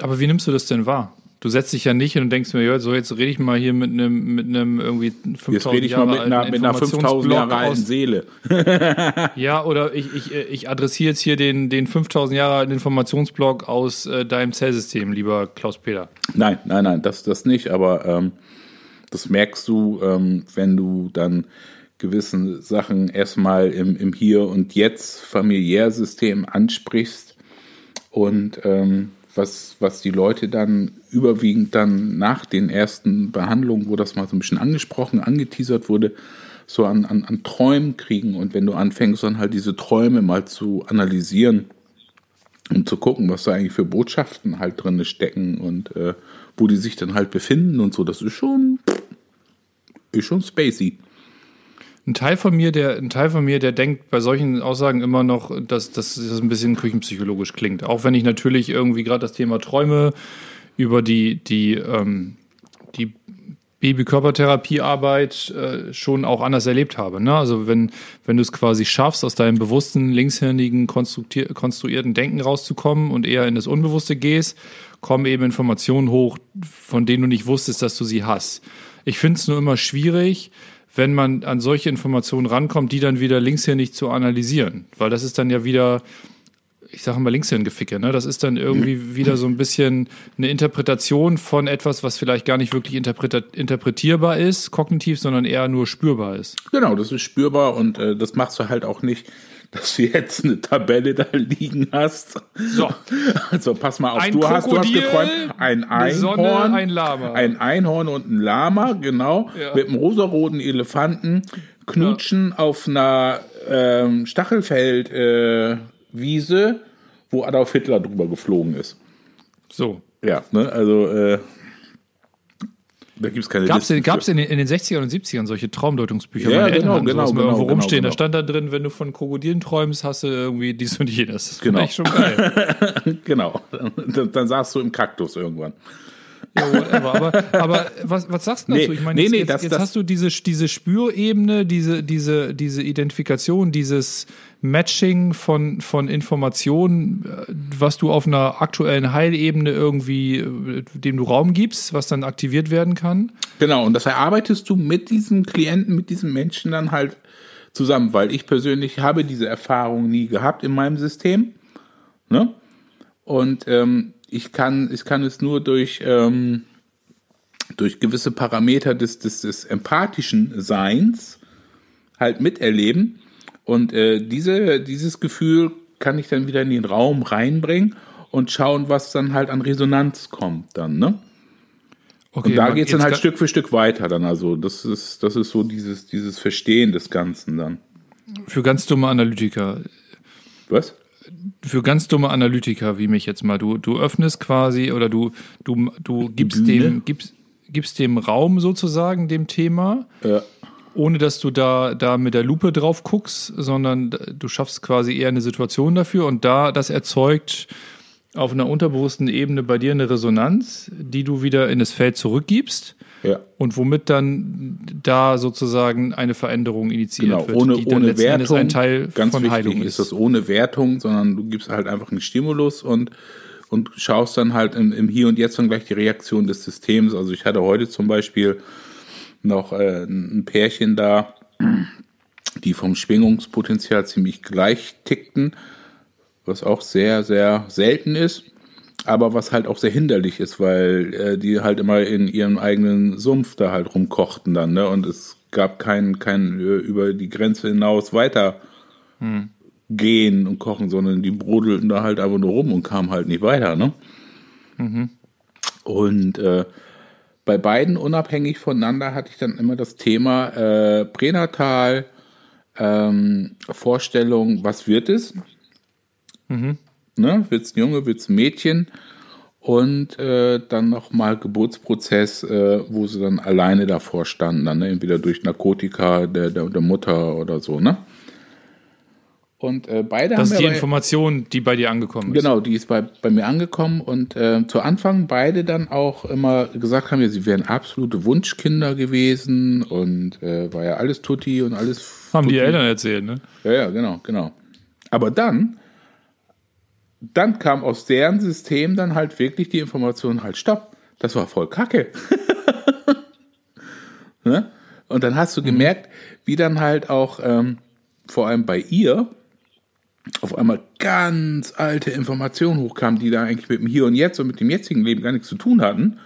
Aber 0.00 0.18
wie 0.18 0.26
nimmst 0.26 0.46
du 0.46 0.52
das 0.52 0.66
denn 0.66 0.84
wahr? 0.84 1.15
Du 1.46 1.50
setzt 1.50 1.72
dich 1.72 1.84
ja 1.84 1.94
nicht 1.94 2.14
hin 2.14 2.24
und 2.24 2.30
denkst 2.30 2.54
mir, 2.54 2.64
ja, 2.64 2.80
so 2.80 2.92
jetzt 2.92 3.12
rede 3.12 3.30
ich 3.30 3.38
mal 3.38 3.56
hier 3.56 3.72
mit 3.72 3.92
einem 3.92 4.34
mit 4.34 4.46
einem 4.46 4.80
irgendwie 4.80 5.12
5000 5.12 5.54
Jetzt 5.54 5.66
rede 5.68 5.86
ich 5.86 5.92
Jahre 5.92 6.06
mal 6.06 6.12
mit 6.14 6.22
einer, 6.22 6.44
mit 6.50 6.54
einer 6.56 6.74
5000 6.74 7.32
Jahre 7.32 7.54
alten 7.54 7.76
Seele. 7.76 8.24
ja, 9.36 9.64
oder 9.64 9.94
ich, 9.94 10.12
ich, 10.12 10.34
ich 10.34 10.68
adressiere 10.68 11.10
jetzt 11.10 11.20
hier 11.20 11.36
den, 11.36 11.70
den 11.70 11.86
5000 11.86 12.36
Jahre 12.36 12.56
alten 12.56 12.72
Informationsblock 12.72 13.68
aus 13.68 14.06
äh, 14.06 14.26
deinem 14.26 14.54
Zellsystem, 14.54 15.12
lieber 15.12 15.46
Klaus-Peter. 15.46 16.08
Nein, 16.34 16.58
nein, 16.64 16.82
nein, 16.82 17.02
das, 17.02 17.22
das 17.22 17.44
nicht, 17.44 17.68
aber 17.68 18.04
ähm, 18.06 18.32
das 19.10 19.28
merkst 19.28 19.68
du, 19.68 20.00
ähm, 20.02 20.46
wenn 20.56 20.76
du 20.76 21.10
dann 21.12 21.46
gewissen 21.98 22.60
Sachen 22.60 23.08
erstmal 23.08 23.70
im, 23.70 23.94
im 23.94 24.12
Hier 24.12 24.48
und 24.48 24.74
Jetzt 24.74 25.20
Familiärsystem 25.20 26.44
ansprichst 26.44 27.36
und 28.10 28.58
ähm, 28.64 29.10
was, 29.36 29.76
was 29.80 30.00
die 30.00 30.10
Leute 30.10 30.48
dann 30.48 30.92
überwiegend 31.16 31.74
dann 31.74 32.18
nach 32.18 32.44
den 32.44 32.68
ersten 32.68 33.32
Behandlungen, 33.32 33.88
wo 33.88 33.96
das 33.96 34.14
mal 34.14 34.28
so 34.28 34.36
ein 34.36 34.38
bisschen 34.40 34.58
angesprochen, 34.58 35.20
angeteasert 35.20 35.88
wurde, 35.88 36.12
so 36.66 36.84
an, 36.84 37.04
an, 37.04 37.24
an 37.24 37.42
Träumen 37.42 37.96
kriegen. 37.96 38.34
Und 38.34 38.52
wenn 38.52 38.66
du 38.66 38.74
anfängst, 38.74 39.22
dann 39.22 39.38
halt 39.38 39.54
diese 39.54 39.74
Träume 39.74 40.22
mal 40.22 40.44
zu 40.44 40.84
analysieren 40.86 41.66
um 42.74 42.84
zu 42.84 42.96
gucken, 42.96 43.30
was 43.30 43.44
da 43.44 43.52
eigentlich 43.52 43.72
für 43.72 43.84
Botschaften 43.84 44.58
halt 44.58 44.82
drin 44.82 45.04
stecken 45.04 45.58
und 45.58 45.94
äh, 45.94 46.14
wo 46.56 46.66
die 46.66 46.76
sich 46.76 46.96
dann 46.96 47.14
halt 47.14 47.30
befinden 47.30 47.78
und 47.78 47.94
so, 47.94 48.02
das 48.02 48.22
ist 48.22 48.32
schon, 48.32 48.80
ist 50.10 50.24
schon 50.24 50.42
spacey 50.42 50.98
ein 52.06 52.14
Teil 52.14 52.36
von 52.36 52.54
mir, 52.54 52.70
der, 52.70 52.96
ein 52.96 53.10
Teil 53.10 53.30
von 53.30 53.44
mir, 53.44 53.58
der 53.58 53.72
denkt 53.72 54.10
bei 54.10 54.20
solchen 54.20 54.62
Aussagen 54.62 55.00
immer 55.00 55.24
noch, 55.24 55.50
dass, 55.66 55.90
dass 55.90 56.14
das 56.14 56.40
ein 56.40 56.48
bisschen 56.48 56.76
küchenpsychologisch 56.76 57.52
klingt. 57.52 57.82
Auch 57.82 58.04
wenn 58.04 58.14
ich 58.14 58.22
natürlich 58.22 58.68
irgendwie 58.68 59.02
gerade 59.02 59.20
das 59.20 59.32
Thema 59.32 59.58
Träume 59.58 60.12
über 60.76 61.02
die, 61.02 61.36
die, 61.36 61.74
ähm, 61.74 62.36
die 62.96 63.12
Babykörpertherapiearbeit 63.80 65.50
äh, 65.50 65.92
schon 65.92 66.24
auch 66.24 66.40
anders 66.40 66.66
erlebt 66.66 66.96
habe. 66.96 67.20
Ne? 67.20 67.34
Also 67.34 67.66
wenn, 67.66 67.90
wenn 68.24 68.36
du 68.36 68.42
es 68.42 68.50
quasi 68.50 68.84
schaffst, 68.84 69.24
aus 69.24 69.34
deinem 69.34 69.58
bewussten, 69.58 70.12
linkshändigen, 70.12 70.86
konstruierten 70.86 72.14
Denken 72.14 72.40
rauszukommen 72.40 73.10
und 73.10 73.26
eher 73.26 73.46
in 73.46 73.54
das 73.54 73.66
Unbewusste 73.66 74.16
gehst, 74.16 74.56
kommen 75.00 75.26
eben 75.26 75.44
Informationen 75.44 76.10
hoch, 76.10 76.38
von 76.62 77.06
denen 77.06 77.22
du 77.22 77.28
nicht 77.28 77.46
wusstest, 77.46 77.82
dass 77.82 77.96
du 77.96 78.04
sie 78.04 78.24
hast. 78.24 78.62
Ich 79.04 79.18
finde 79.18 79.38
es 79.38 79.46
nur 79.46 79.58
immer 79.58 79.76
schwierig, 79.76 80.50
wenn 80.94 81.14
man 81.14 81.44
an 81.44 81.60
solche 81.60 81.90
Informationen 81.90 82.46
rankommt, 82.46 82.90
die 82.90 83.00
dann 83.00 83.20
wieder 83.20 83.40
linkshändig 83.40 83.92
zu 83.92 84.08
analysieren. 84.08 84.86
Weil 84.96 85.10
das 85.10 85.22
ist 85.22 85.38
dann 85.38 85.50
ja 85.50 85.62
wieder, 85.64 86.02
ich 86.90 87.02
sage 87.02 87.18
mal 87.20 87.30
Linkshirngeficke, 87.30 87.98
ne? 87.98 88.12
Das 88.12 88.24
ist 88.24 88.42
dann 88.44 88.56
irgendwie 88.56 89.16
wieder 89.16 89.36
so 89.36 89.46
ein 89.46 89.56
bisschen 89.56 90.08
eine 90.38 90.48
Interpretation 90.48 91.38
von 91.38 91.66
etwas, 91.66 92.02
was 92.02 92.18
vielleicht 92.18 92.44
gar 92.44 92.58
nicht 92.58 92.72
wirklich 92.72 92.94
interpretierbar 92.94 94.38
ist, 94.38 94.70
kognitiv, 94.70 95.18
sondern 95.18 95.44
eher 95.44 95.68
nur 95.68 95.86
spürbar 95.86 96.36
ist. 96.36 96.70
Genau, 96.70 96.94
das 96.94 97.12
ist 97.12 97.22
spürbar 97.22 97.76
und 97.76 97.98
äh, 97.98 98.16
das 98.16 98.34
machst 98.34 98.58
du 98.58 98.68
halt 98.68 98.84
auch 98.84 99.02
nicht 99.02 99.26
dass 99.70 99.96
du 99.96 100.02
jetzt 100.02 100.44
eine 100.44 100.60
Tabelle 100.60 101.14
da 101.14 101.26
liegen 101.32 101.88
hast. 101.92 102.40
So. 102.54 102.88
Also 103.50 103.74
pass 103.74 104.00
mal 104.00 104.10
auf, 104.10 104.22
ein 104.22 104.32
du, 104.32 104.48
hast, 104.48 104.70
du 104.70 104.78
hast 104.78 104.92
geträumt, 104.92 105.30
ein 105.58 105.84
Einhorn, 105.84 106.14
Sonne, 106.14 106.72
ein 106.72 106.88
Lama. 106.88 107.32
Ein 107.32 107.60
Einhorn 107.60 108.08
und 108.08 108.28
ein 108.28 108.40
Lama, 108.40 108.92
genau, 108.92 109.50
ja. 109.58 109.74
mit 109.74 109.88
einem 109.88 109.96
rosaroten 109.96 110.60
Elefanten 110.60 111.42
knutschen 111.86 112.50
ja. 112.50 112.58
auf 112.58 112.88
einer 112.88 113.40
ähm, 113.68 114.26
Stachelfeldwiese, 114.26 115.78
äh, 115.80 115.95
wo 116.12 117.44
Adolf 117.44 117.72
Hitler 117.72 118.00
drüber 118.00 118.26
geflogen 118.26 118.74
ist. 118.74 118.96
So. 119.70 120.00
Ja, 120.22 120.42
ne, 120.50 120.70
also 120.72 121.08
äh, 121.08 121.38
da 123.18 123.30
gibt 123.30 123.44
es 123.44 123.48
keine 123.48 123.66
Gab 123.66 123.80
es 123.80 124.28
in, 124.28 124.38
in, 124.38 124.50
in, 124.50 124.58
den 124.58 124.66
60ern 124.66 124.98
und 124.98 125.10
70ern 125.10 125.46
solche 125.46 125.70
Traumdeutungsbücher? 125.70 126.50
Ja, 126.50 126.62
Meine 126.62 126.78
genau, 126.78 127.00
genau, 127.00 127.26
genau, 127.26 127.40
irgendwo 127.40 127.64
genau, 127.64 127.72
rumstehen. 127.72 128.02
Genau. 128.02 128.08
Da 128.08 128.12
stand 128.12 128.34
da 128.34 128.42
drin, 128.42 128.72
wenn 128.72 128.82
du 128.82 128.90
von 128.90 129.12
Krokodilen 129.12 129.60
träumst, 129.60 130.04
hast 130.04 130.22
du 130.22 130.26
irgendwie 130.26 130.74
dies 130.74 130.98
und 131.00 131.08
jenes. 131.08 131.48
Das 131.48 131.60
genau. 131.60 131.86
schon 131.86 132.04
geil. 132.04 133.18
genau. 133.24 133.60
Dann, 134.06 134.32
dann 134.32 134.48
saßt 134.48 134.74
du 134.74 134.80
im 134.80 134.92
Kaktus 134.92 135.36
irgendwann. 135.36 135.72
Ja, 136.58 136.72
whatever. 136.72 137.14
Aber, 137.14 137.44
aber 137.52 137.86
was, 138.02 138.30
was 138.30 138.44
sagst 138.44 138.68
du 138.68 138.72
dazu? 138.72 138.88
Nee, 138.88 138.94
ich 138.94 139.02
meine, 139.02 139.22
jetzt, 139.22 139.30
nee, 139.30 139.38
jetzt, 139.38 139.50
das, 139.50 139.62
jetzt 139.62 139.72
das 139.72 139.80
hast 139.80 139.96
du 139.96 140.02
diese, 140.02 140.28
diese 140.28 140.68
Spürebene, 140.68 141.64
diese, 141.64 142.02
diese, 142.02 142.54
diese 142.54 142.82
Identifikation, 142.82 143.72
dieses 143.72 144.26
Matching 144.70 145.34
von, 145.34 145.80
von 145.80 146.08
Informationen, 146.08 147.24
äh, 147.24 147.52
was 147.78 147.96
du 147.96 148.10
auf 148.10 148.26
einer 148.26 148.60
aktuellen 148.62 149.12
Heilebene 149.12 149.70
irgendwie, 149.70 150.38
äh, 150.38 150.84
dem 150.94 151.16
du 151.16 151.24
Raum 151.24 151.52
gibst, 151.52 151.92
was 151.92 152.06
dann 152.06 152.24
aktiviert 152.24 152.70
werden 152.70 152.94
kann. 152.94 153.32
Genau, 153.58 153.84
und 153.84 153.92
das 153.94 154.06
erarbeitest 154.06 154.68
du 154.68 154.76
mit 154.76 155.10
diesem 155.10 155.44
Klienten, 155.44 155.94
mit 155.94 156.10
diesem 156.10 156.32
Menschen 156.32 156.72
dann 156.72 156.90
halt 156.90 157.16
zusammen, 157.72 158.12
weil 158.12 158.32
ich 158.32 158.46
persönlich 158.46 158.98
habe 158.98 159.24
diese 159.24 159.46
Erfahrung 159.46 160.08
nie 160.08 160.26
gehabt 160.26 160.64
in 160.64 160.72
meinem 160.72 160.96
System. 160.96 161.54
Ne? 162.28 162.54
Und 163.24 163.64
ähm, 163.68 164.14
ich 164.28 164.52
kann, 164.52 164.90
ich 164.92 165.04
kann 165.04 165.22
es 165.22 165.40
nur 165.40 165.60
durch, 165.60 166.00
ähm, 166.04 166.62
durch 167.76 168.00
gewisse 168.00 168.30
Parameter 168.30 168.94
des, 168.94 169.18
des, 169.18 169.42
des 169.42 169.64
empathischen 169.64 170.60
Seins 170.60 171.38
halt 172.18 172.40
miterleben. 172.40 173.20
Und 173.66 173.92
äh, 173.92 174.20
diese, 174.20 174.80
dieses 174.80 175.20
Gefühl 175.20 175.72
kann 175.98 176.18
ich 176.18 176.28
dann 176.28 176.46
wieder 176.46 176.62
in 176.62 176.70
den 176.70 176.86
Raum 176.86 177.22
reinbringen 177.22 177.96
und 178.30 178.50
schauen, 178.50 178.88
was 178.88 179.12
dann 179.12 179.34
halt 179.34 179.50
an 179.50 179.60
Resonanz 179.60 180.30
kommt 180.30 180.70
dann, 180.74 180.98
ne? 180.98 181.18
Okay, 182.32 182.50
und 182.50 182.56
da 182.56 182.70
geht 182.70 182.86
es 182.86 182.92
dann 182.92 183.02
halt 183.02 183.16
Stück 183.16 183.38
für 183.38 183.48
Stück 183.48 183.72
weiter 183.72 184.08
dann. 184.08 184.24
Also 184.24 184.56
das 184.56 184.84
ist, 184.84 185.22
das 185.22 185.36
ist 185.36 185.50
so 185.50 185.62
dieses, 185.62 186.06
dieses 186.06 186.38
Verstehen 186.38 186.92
des 186.92 187.10
Ganzen 187.10 187.56
dann. 187.56 187.78
Für 188.46 188.62
ganz 188.62 188.86
dumme 188.86 189.08
Analytiker. 189.08 189.80
Was? 190.68 190.94
für 191.62 191.82
ganz 191.82 192.08
dumme 192.08 192.30
Analytiker 192.30 192.98
wie 192.98 193.08
mich 193.08 193.26
jetzt 193.26 193.42
mal, 193.42 193.58
du, 193.58 193.78
du 193.78 193.98
öffnest 193.98 194.40
quasi 194.40 194.92
oder 194.92 195.08
du, 195.08 195.32
du, 195.64 195.90
du 196.02 196.28
gibst 196.30 196.66
dem, 196.66 197.04
gibst, 197.04 197.34
gibst 197.68 197.98
dem 197.98 198.18
Raum 198.18 198.60
sozusagen 198.60 199.28
dem 199.28 199.46
Thema, 199.46 200.06
ja. 200.22 200.42
Ohne 200.96 201.18
dass 201.18 201.40
du 201.40 201.50
da, 201.50 201.94
da 201.94 202.18
mit 202.18 202.34
der 202.34 202.44
Lupe 202.44 202.72
drauf 202.72 203.02
guckst, 203.02 203.52
sondern 203.56 204.10
du 204.10 204.48
schaffst 204.48 204.82
quasi 204.82 205.16
eher 205.16 205.28
eine 205.28 205.40
Situation 205.40 205.94
dafür 205.94 206.26
und 206.26 206.44
da, 206.44 206.72
das 206.72 206.90
erzeugt 206.90 207.68
auf 208.34 208.52
einer 208.52 208.68
unterbewussten 208.68 209.28
Ebene 209.28 209.62
bei 209.62 209.78
dir 209.78 209.92
eine 209.92 210.10
Resonanz, 210.10 210.90
die 210.92 211.24
du 211.24 211.42
wieder 211.42 211.68
in 211.68 211.78
das 211.78 211.92
Feld 211.92 212.16
zurückgibst. 212.16 212.96
Ja. 213.22 213.40
Und 213.56 213.76
womit 213.76 214.10
dann 214.10 214.78
da 215.02 215.38
sozusagen 215.38 216.14
eine 216.14 216.34
Veränderung 216.34 216.90
initiiert 216.90 217.30
genau, 217.30 217.48
wird, 217.48 217.56
ohne, 217.56 217.76
die 217.76 217.84
dann 217.84 218.02
ohne 218.02 218.18
Wertung, 218.18 218.56
ein 218.56 218.68
Teil 218.68 219.08
ganz 219.14 219.32
von 219.32 219.42
wichtig 219.42 219.56
Heilung 219.56 219.80
ist. 219.80 219.86
ist 219.86 219.98
das 219.98 220.12
ohne 220.12 220.48
Wertung, 220.48 221.00
sondern 221.00 221.34
du 221.36 221.44
gibst 221.44 221.70
halt 221.70 221.88
einfach 221.88 222.10
einen 222.10 222.20
Stimulus 222.20 222.82
und 222.82 223.10
und 223.68 223.90
schaust 223.96 224.36
dann 224.36 224.54
halt 224.54 224.74
im, 224.74 224.92
im 224.92 225.08
Hier 225.08 225.28
und 225.28 225.38
Jetzt 225.38 225.58
dann 225.58 225.68
gleich 225.68 225.84
die 225.84 225.94
Reaktion 225.94 226.46
des 226.46 226.64
Systems. 226.64 227.14
Also 227.14 227.32
ich 227.32 227.44
hatte 227.44 227.62
heute 227.62 227.88
zum 227.88 228.06
Beispiel 228.06 228.58
noch 229.46 229.72
äh, 229.72 230.04
ein 230.04 230.44
Pärchen 230.44 230.96
da, 230.96 231.34
die 232.64 232.74
vom 232.74 232.94
Schwingungspotenzial 232.94 234.06
ziemlich 234.06 234.42
gleich 234.42 234.96
tickten, 235.04 235.52
was 236.44 236.62
auch 236.62 236.80
sehr, 236.80 237.22
sehr 237.22 237.64
selten 237.68 238.14
ist. 238.14 238.44
aber 239.06 239.34
was 239.34 239.52
halt 239.52 239.66
auch 239.66 239.78
sehr 239.78 239.90
hinderlich 239.90 240.40
ist, 240.40 240.58
weil 240.60 241.14
äh, 241.14 241.38
die 241.38 241.60
halt 241.60 241.78
immer 241.80 242.00
in 242.00 242.28
ihrem 242.28 242.58
eigenen 242.58 243.18
Sumpf 243.18 243.54
da 243.54 243.70
halt 243.70 243.94
rumkochten 243.94 244.52
dann, 244.52 244.72
ne? 244.72 244.88
Und 244.88 245.06
es 245.06 245.36
gab 245.50 245.78
kein, 245.78 246.18
kein 246.18 246.58
äh, 246.58 246.62
über 246.62 247.12
die 247.12 247.28
Grenze 247.28 247.68
hinaus 247.68 248.12
weiter 248.12 248.60
hm. 249.20 249.50
gehen 249.88 250.46
und 250.46 250.58
kochen, 250.58 250.90
sondern 250.90 251.22
die 251.22 251.30
brodelten 251.30 251.88
da 251.88 252.02
halt 252.02 252.20
einfach 252.20 252.38
nur 252.38 252.50
rum 252.50 252.72
und 252.72 252.82
kamen 252.82 253.10
halt 253.10 253.28
nicht 253.28 253.42
weiter, 253.42 253.76
ne? 253.76 253.92
Mhm. 254.78 255.10
Und 255.84 256.38
äh, 256.38 256.64
bei 257.46 257.56
beiden 257.56 257.96
unabhängig 257.96 258.58
voneinander 258.58 259.14
hatte 259.14 259.30
ich 259.30 259.38
dann 259.38 259.56
immer 259.56 259.76
das 259.76 259.94
Thema 259.94 260.48
äh, 260.48 261.04
Pränatal, 261.06 262.04
ähm, 262.76 263.56
Vorstellung, 263.70 264.64
was 264.64 264.86
wird 264.86 265.08
es? 265.08 265.32
Mhm. 266.48 266.76
Ne? 267.16 267.46
Wird 267.48 267.62
es 267.62 267.74
ein 267.74 267.78
Junge, 267.78 268.04
wird 268.04 268.18
es 268.18 268.28
ein 268.28 268.34
Mädchen? 268.34 268.88
Und 269.60 270.18
äh, 270.18 270.60
dann 270.68 270.90
nochmal 270.90 271.38
Geburtsprozess, 271.38 272.42
äh, 272.42 272.80
wo 272.88 273.06
sie 273.06 273.20
dann 273.20 273.38
alleine 273.38 273.86
davor 273.86 274.24
standen, 274.24 274.64
dann, 274.64 274.78
ne? 274.78 274.88
entweder 274.88 275.18
durch 275.18 275.42
Narkotika 275.44 276.26
der, 276.26 276.50
der, 276.50 276.68
der 276.68 276.82
Mutter 276.82 277.36
oder 277.36 277.60
so, 277.60 277.80
ne? 277.80 277.96
Und 279.58 279.88
äh, 279.88 280.02
beide 280.02 280.34
das 280.34 280.38
haben. 280.38 280.50
Das 280.50 280.52
ist 280.52 280.60
die 280.60 280.64
Information, 280.64 281.46
die 281.50 281.60
bei 281.60 281.76
dir 281.76 281.90
angekommen 281.90 282.34
ist. 282.34 282.42
Genau, 282.42 282.60
die 282.60 282.74
ist 282.74 282.88
bei, 282.88 283.02
bei 283.02 283.30
mir 283.30 283.46
angekommen. 283.46 284.02
Und 284.02 284.36
äh, 284.36 284.66
zu 284.66 284.80
Anfang 284.80 285.28
beide 285.28 285.64
dann 285.64 285.88
auch 285.88 286.26
immer 286.26 286.66
gesagt 286.66 287.10
haben, 287.10 287.22
ja, 287.22 287.28
sie 287.28 287.46
wären 287.46 287.62
absolute 287.62 288.24
Wunschkinder 288.24 288.94
gewesen 288.94 289.82
und 289.82 290.42
äh, 290.42 290.72
war 290.74 290.84
ja 290.84 290.94
alles 290.94 291.22
Tutti 291.22 291.62
und 291.62 291.72
alles. 291.72 292.30
Haben 292.34 292.44
tutti. 292.44 292.56
die 292.56 292.60
Eltern 292.60 292.84
erzählt, 292.84 293.24
ne? 293.24 293.36
Ja, 293.64 293.72
ja, 293.72 293.90
genau, 293.90 294.20
genau. 294.22 294.52
Aber 295.10 295.30
dann, 295.30 295.78
dann 297.20 297.58
kam 297.58 297.82
aus 297.82 298.04
deren 298.04 298.40
System 298.40 298.94
dann 298.94 299.14
halt 299.14 299.38
wirklich 299.38 299.70
die 299.70 299.78
Information, 299.78 300.42
halt, 300.42 300.58
stopp, 300.58 300.94
das 301.18 301.34
war 301.34 301.46
voll 301.46 301.70
Kacke. 301.70 302.08
ne? 304.44 304.70
Und 305.08 305.24
dann 305.24 305.34
hast 305.34 305.56
du 305.56 305.62
mhm. 305.62 305.66
gemerkt, 305.66 306.10
wie 306.44 306.56
dann 306.56 306.78
halt 306.78 307.08
auch 307.08 307.40
ähm, 307.42 307.78
vor 308.26 308.48
allem 308.48 308.66
bei 308.66 308.78
ihr 308.78 309.28
auf 310.40 310.56
einmal 310.56 310.80
ganz 310.98 311.74
alte 311.76 312.10
Informationen 312.10 312.80
hochkamen, 312.80 313.20
die 313.20 313.30
da 313.30 313.44
eigentlich 313.44 313.68
mit 313.68 313.80
dem 313.80 313.86
Hier 313.86 314.06
und 314.06 314.14
Jetzt 314.14 314.40
und 314.40 314.48
mit 314.48 314.60
dem 314.60 314.70
jetzigen 314.70 315.04
Leben 315.04 315.22
gar 315.22 315.32
nichts 315.32 315.48
zu 315.48 315.56
tun 315.56 315.80
hatten, 315.80 316.18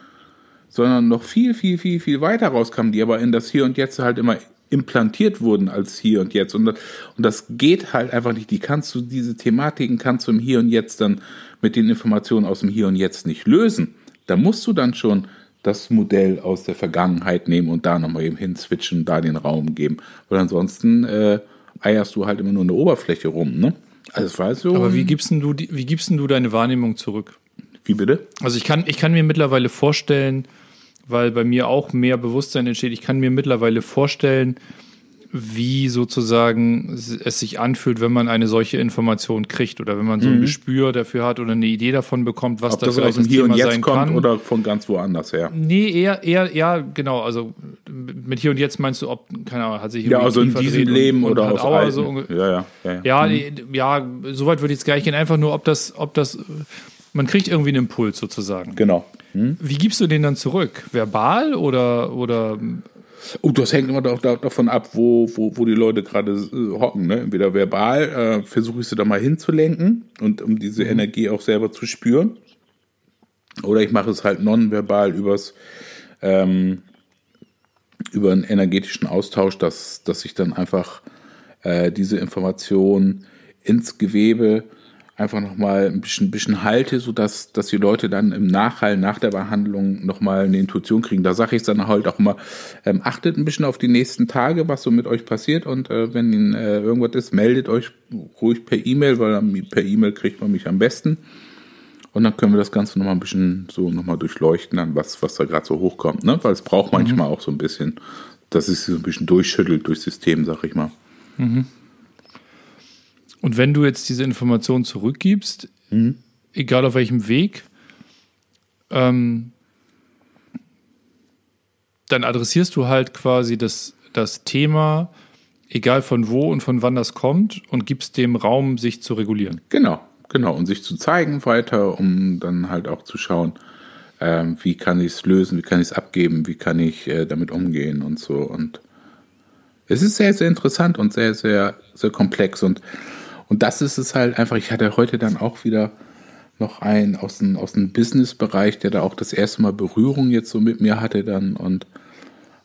sondern 0.68 1.08
noch 1.08 1.22
viel, 1.22 1.54
viel, 1.54 1.78
viel, 1.78 2.00
viel 2.00 2.20
weiter 2.20 2.48
rauskamen, 2.48 2.92
die 2.92 3.02
aber 3.02 3.18
in 3.18 3.32
das 3.32 3.50
Hier 3.50 3.64
und 3.64 3.76
Jetzt 3.76 3.98
halt 3.98 4.18
immer 4.18 4.38
implantiert 4.70 5.40
wurden 5.40 5.68
als 5.68 5.98
Hier 5.98 6.20
und 6.20 6.32
Jetzt. 6.32 6.54
Und 6.54 6.64
das, 6.64 6.76
und 7.16 7.24
das 7.24 7.46
geht 7.50 7.92
halt 7.92 8.12
einfach 8.12 8.32
nicht. 8.32 8.50
Die 8.50 8.60
kannst 8.60 8.94
du, 8.94 9.00
diese 9.00 9.36
Thematiken 9.36 9.98
kannst 9.98 10.28
du 10.28 10.32
im 10.32 10.38
Hier 10.38 10.60
und 10.60 10.68
Jetzt 10.68 11.00
dann 11.00 11.20
mit 11.60 11.76
den 11.76 11.88
Informationen 11.88 12.46
aus 12.46 12.60
dem 12.60 12.68
Hier 12.68 12.86
und 12.86 12.96
Jetzt 12.96 13.26
nicht 13.26 13.46
lösen. 13.46 13.94
Da 14.26 14.36
musst 14.36 14.66
du 14.66 14.72
dann 14.72 14.94
schon 14.94 15.26
das 15.62 15.90
Modell 15.90 16.38
aus 16.40 16.64
der 16.64 16.74
Vergangenheit 16.74 17.48
nehmen 17.48 17.68
und 17.68 17.84
da 17.84 17.98
nochmal 17.98 18.22
eben 18.22 18.36
hinswitchen, 18.36 19.04
da 19.04 19.20
den 19.20 19.36
Raum 19.36 19.74
geben. 19.74 19.98
Weil 20.28 20.38
ansonsten 20.38 21.04
äh, 21.04 21.40
eierst 21.80 22.16
du 22.16 22.26
halt 22.26 22.40
immer 22.40 22.52
nur 22.52 22.62
eine 22.62 22.72
Oberfläche 22.72 23.28
rum, 23.28 23.58
ne? 23.58 23.74
Also 24.12 24.38
war 24.38 24.54
so. 24.54 24.74
Aber 24.74 24.94
wie 24.94 25.04
gibst 25.04 25.30
du, 25.30 25.54
wie 25.56 25.86
gibst 25.86 26.10
du 26.10 26.26
deine 26.26 26.52
Wahrnehmung 26.52 26.96
zurück? 26.96 27.38
Wie 27.84 27.94
bitte? 27.94 28.26
Also 28.40 28.56
ich 28.56 28.64
kann, 28.64 28.84
ich 28.86 28.98
kann 28.98 29.12
mir 29.12 29.22
mittlerweile 29.22 29.68
vorstellen, 29.68 30.46
weil 31.06 31.30
bei 31.30 31.44
mir 31.44 31.68
auch 31.68 31.92
mehr 31.92 32.16
Bewusstsein 32.16 32.66
entsteht, 32.66 32.92
ich 32.92 33.00
kann 33.00 33.18
mir 33.18 33.30
mittlerweile 33.30 33.82
vorstellen, 33.82 34.56
wie 35.32 35.88
sozusagen 35.88 36.92
es 36.92 37.38
sich 37.38 37.60
anfühlt, 37.60 38.00
wenn 38.00 38.12
man 38.12 38.28
eine 38.28 38.48
solche 38.48 38.78
Information 38.78 39.46
kriegt 39.46 39.80
oder 39.80 39.96
wenn 39.96 40.04
man 40.04 40.20
so 40.20 40.28
ein 40.28 40.38
mhm. 40.38 40.40
Gespür 40.40 40.92
dafür 40.92 41.24
hat 41.24 41.38
oder 41.38 41.52
eine 41.52 41.66
Idee 41.66 41.92
davon 41.92 42.24
bekommt, 42.24 42.62
was 42.62 42.74
Ob 42.74 42.80
das, 42.80 42.96
das 42.96 43.04
aus 43.04 43.14
dem 43.14 43.26
Hier 43.26 43.42
Thema 43.42 43.54
und 43.54 43.58
Jetzt 43.58 43.80
kommt 43.80 43.96
kann. 43.96 44.16
oder 44.16 44.38
von 44.40 44.64
ganz 44.64 44.88
woanders 44.88 45.32
her. 45.32 45.52
Nee, 45.54 45.88
eher, 45.88 46.24
eher, 46.24 46.54
ja, 46.54 46.78
genau. 46.78 47.20
Also 47.20 47.52
mit 47.88 48.40
Hier 48.40 48.50
und 48.50 48.58
Jetzt 48.58 48.80
meinst 48.80 49.02
du, 49.02 49.08
ob, 49.08 49.28
keine 49.44 49.66
Ahnung, 49.66 49.80
hat 49.80 49.92
sich 49.92 50.04
Ja, 50.06 50.18
also 50.18 50.40
in 50.40 50.52
diesem 50.54 50.88
Leben 50.88 51.22
und, 51.22 51.32
und 51.32 51.38
oder 51.38 51.52
aus 51.52 51.60
Auer 51.60 51.92
so 51.92 52.24
ja, 52.28 52.36
ja, 52.36 52.64
ja, 52.82 52.92
ja. 52.92 53.00
Ja, 53.04 53.28
mhm. 53.28 53.74
ja, 53.74 54.06
soweit 54.32 54.60
würde 54.60 54.72
ich 54.72 54.80
jetzt 54.80 54.84
gleich 54.84 55.04
gehen. 55.04 55.14
Einfach 55.14 55.36
nur, 55.36 55.54
ob 55.54 55.64
das, 55.64 55.94
ob 55.96 56.12
das, 56.14 56.38
man 57.12 57.28
kriegt 57.28 57.46
irgendwie 57.46 57.70
einen 57.70 57.84
Impuls 57.84 58.18
sozusagen. 58.18 58.74
Genau. 58.74 59.04
Hm? 59.32 59.56
Wie 59.60 59.76
gibst 59.76 60.00
du 60.00 60.08
den 60.08 60.22
dann 60.22 60.34
zurück? 60.34 60.82
Verbal 60.90 61.54
oder, 61.54 62.12
oder 62.12 62.58
Oh, 63.42 63.50
das 63.50 63.72
hängt 63.72 63.88
immer 63.88 64.02
davon 64.02 64.68
ab, 64.68 64.90
wo, 64.94 65.28
wo, 65.34 65.56
wo 65.56 65.64
die 65.64 65.74
Leute 65.74 66.02
gerade 66.02 66.32
äh, 66.32 66.78
hocken. 66.78 67.06
Ne? 67.06 67.20
Entweder 67.20 67.54
verbal 67.54 68.08
äh, 68.08 68.42
versuche 68.42 68.80
ich 68.80 68.88
sie 68.88 68.96
da 68.96 69.04
mal 69.04 69.20
hinzulenken 69.20 70.04
und 70.20 70.42
um 70.42 70.58
diese 70.58 70.84
mhm. 70.84 70.90
Energie 70.90 71.28
auch 71.28 71.40
selber 71.40 71.72
zu 71.72 71.86
spüren. 71.86 72.38
Oder 73.62 73.80
ich 73.80 73.92
mache 73.92 74.10
es 74.10 74.24
halt 74.24 74.40
nonverbal 74.42 75.14
übers 75.14 75.54
ähm, 76.22 76.82
über 78.12 78.32
einen 78.32 78.44
energetischen 78.44 79.06
Austausch, 79.06 79.58
dass, 79.58 80.02
dass 80.02 80.24
ich 80.24 80.34
dann 80.34 80.52
einfach 80.52 81.02
äh, 81.62 81.92
diese 81.92 82.18
Information 82.18 83.26
ins 83.62 83.98
Gewebe 83.98 84.64
einfach 85.20 85.40
nochmal 85.40 85.86
ein 85.86 86.00
bisschen, 86.00 86.30
bisschen 86.30 86.64
halte, 86.64 86.98
sodass 86.98 87.52
dass 87.52 87.66
die 87.66 87.76
Leute 87.76 88.08
dann 88.08 88.32
im 88.32 88.46
Nachhall 88.46 88.96
nach 88.96 89.18
der 89.18 89.30
Behandlung 89.30 90.04
nochmal 90.04 90.46
eine 90.46 90.58
Intuition 90.58 91.02
kriegen. 91.02 91.22
Da 91.22 91.34
sage 91.34 91.56
ich 91.56 91.62
dann 91.62 91.86
halt 91.86 92.08
auch 92.08 92.18
immer, 92.18 92.36
ähm, 92.84 93.02
achtet 93.04 93.36
ein 93.36 93.44
bisschen 93.44 93.64
auf 93.66 93.78
die 93.78 93.88
nächsten 93.88 94.28
Tage, 94.28 94.66
was 94.66 94.82
so 94.82 94.90
mit 94.90 95.06
euch 95.06 95.26
passiert 95.26 95.66
und 95.66 95.90
äh, 95.90 96.14
wenn 96.14 96.32
Ihnen 96.32 96.54
äh, 96.54 96.80
irgendwas 96.80 97.14
ist, 97.14 97.34
meldet 97.34 97.68
euch 97.68 97.90
ruhig 98.40 98.64
per 98.64 98.84
E-Mail, 98.84 99.18
weil 99.18 99.40
per 99.70 99.84
E-Mail 99.84 100.12
kriegt 100.12 100.40
man 100.40 100.50
mich 100.50 100.66
am 100.66 100.78
besten. 100.78 101.18
Und 102.12 102.24
dann 102.24 102.36
können 102.36 102.52
wir 102.52 102.58
das 102.58 102.72
Ganze 102.72 102.98
nochmal 102.98 103.14
ein 103.14 103.20
bisschen 103.20 103.68
so 103.70 103.90
nochmal 103.90 104.18
durchleuchten, 104.18 104.78
dann 104.78 104.96
was, 104.96 105.22
was 105.22 105.36
da 105.36 105.44
gerade 105.44 105.66
so 105.66 105.78
hochkommt. 105.78 106.24
Ne? 106.24 106.40
Weil 106.42 106.52
es 106.52 106.62
braucht 106.62 106.92
manchmal 106.92 107.28
mhm. 107.28 107.34
auch 107.34 107.40
so 107.40 107.52
ein 107.52 107.58
bisschen, 107.58 108.00
dass 108.48 108.66
es 108.66 108.86
so 108.86 108.94
ein 108.94 109.02
bisschen 109.02 109.26
durchschüttelt 109.26 109.86
durchs 109.86 110.02
System, 110.02 110.44
sag 110.44 110.64
ich 110.64 110.74
mal. 110.74 110.90
Mhm. 111.36 111.66
Und 113.40 113.56
wenn 113.56 113.74
du 113.74 113.84
jetzt 113.84 114.08
diese 114.08 114.24
Information 114.24 114.84
zurückgibst, 114.84 115.68
mhm. 115.90 116.18
egal 116.52 116.84
auf 116.84 116.94
welchem 116.94 117.28
Weg, 117.28 117.64
ähm, 118.90 119.52
dann 122.08 122.24
adressierst 122.24 122.74
du 122.76 122.86
halt 122.86 123.14
quasi 123.14 123.56
das, 123.56 123.94
das 124.12 124.44
Thema, 124.44 125.10
egal 125.68 126.02
von 126.02 126.28
wo 126.28 126.50
und 126.50 126.62
von 126.62 126.82
wann 126.82 126.96
das 126.96 127.14
kommt, 127.14 127.62
und 127.70 127.86
gibst 127.86 128.16
dem 128.16 128.36
Raum, 128.36 128.78
sich 128.78 129.02
zu 129.02 129.14
regulieren. 129.14 129.60
Genau, 129.68 130.00
genau. 130.28 130.54
Und 130.54 130.66
sich 130.66 130.82
zu 130.82 130.96
zeigen 130.96 131.44
weiter, 131.46 131.98
um 131.98 132.40
dann 132.40 132.68
halt 132.68 132.88
auch 132.88 133.02
zu 133.02 133.16
schauen, 133.16 133.52
ähm, 134.20 134.58
wie 134.62 134.76
kann 134.76 135.00
ich 135.00 135.12
es 135.12 135.24
lösen, 135.24 135.56
wie 135.56 135.62
kann 135.62 135.80
ich 135.80 135.88
es 135.88 135.92
abgeben, 135.92 136.46
wie 136.46 136.56
kann 136.56 136.78
ich 136.78 137.08
äh, 137.08 137.24
damit 137.24 137.50
umgehen 137.50 138.02
und 138.02 138.18
so. 138.18 138.34
Und 138.38 138.80
es 139.86 140.02
ist 140.02 140.16
sehr, 140.16 140.34
sehr 140.34 140.48
interessant 140.48 140.98
und 140.98 141.12
sehr, 141.12 141.34
sehr, 141.34 141.76
sehr 141.94 142.10
komplex. 142.10 142.62
Und 142.62 142.82
und 143.50 143.64
das 143.64 143.82
ist 143.82 143.98
es 143.98 144.14
halt 144.14 144.38
einfach. 144.38 144.56
Ich 144.56 144.70
hatte 144.70 144.96
heute 144.96 145.18
dann 145.18 145.36
auch 145.36 145.64
wieder 145.64 145.90
noch 146.60 146.80
einen 146.82 147.16
aus 147.16 147.38
dem, 147.38 147.56
aus 147.56 147.72
dem 147.72 147.92
Business-Bereich, 147.92 148.78
der 148.78 148.92
da 148.92 149.02
auch 149.02 149.14
das 149.14 149.32
erste 149.32 149.60
Mal 149.60 149.72
Berührung 149.72 150.30
jetzt 150.30 150.50
so 150.50 150.60
mit 150.60 150.80
mir 150.80 151.00
hatte 151.00 151.24
dann 151.24 151.56
und 151.56 151.86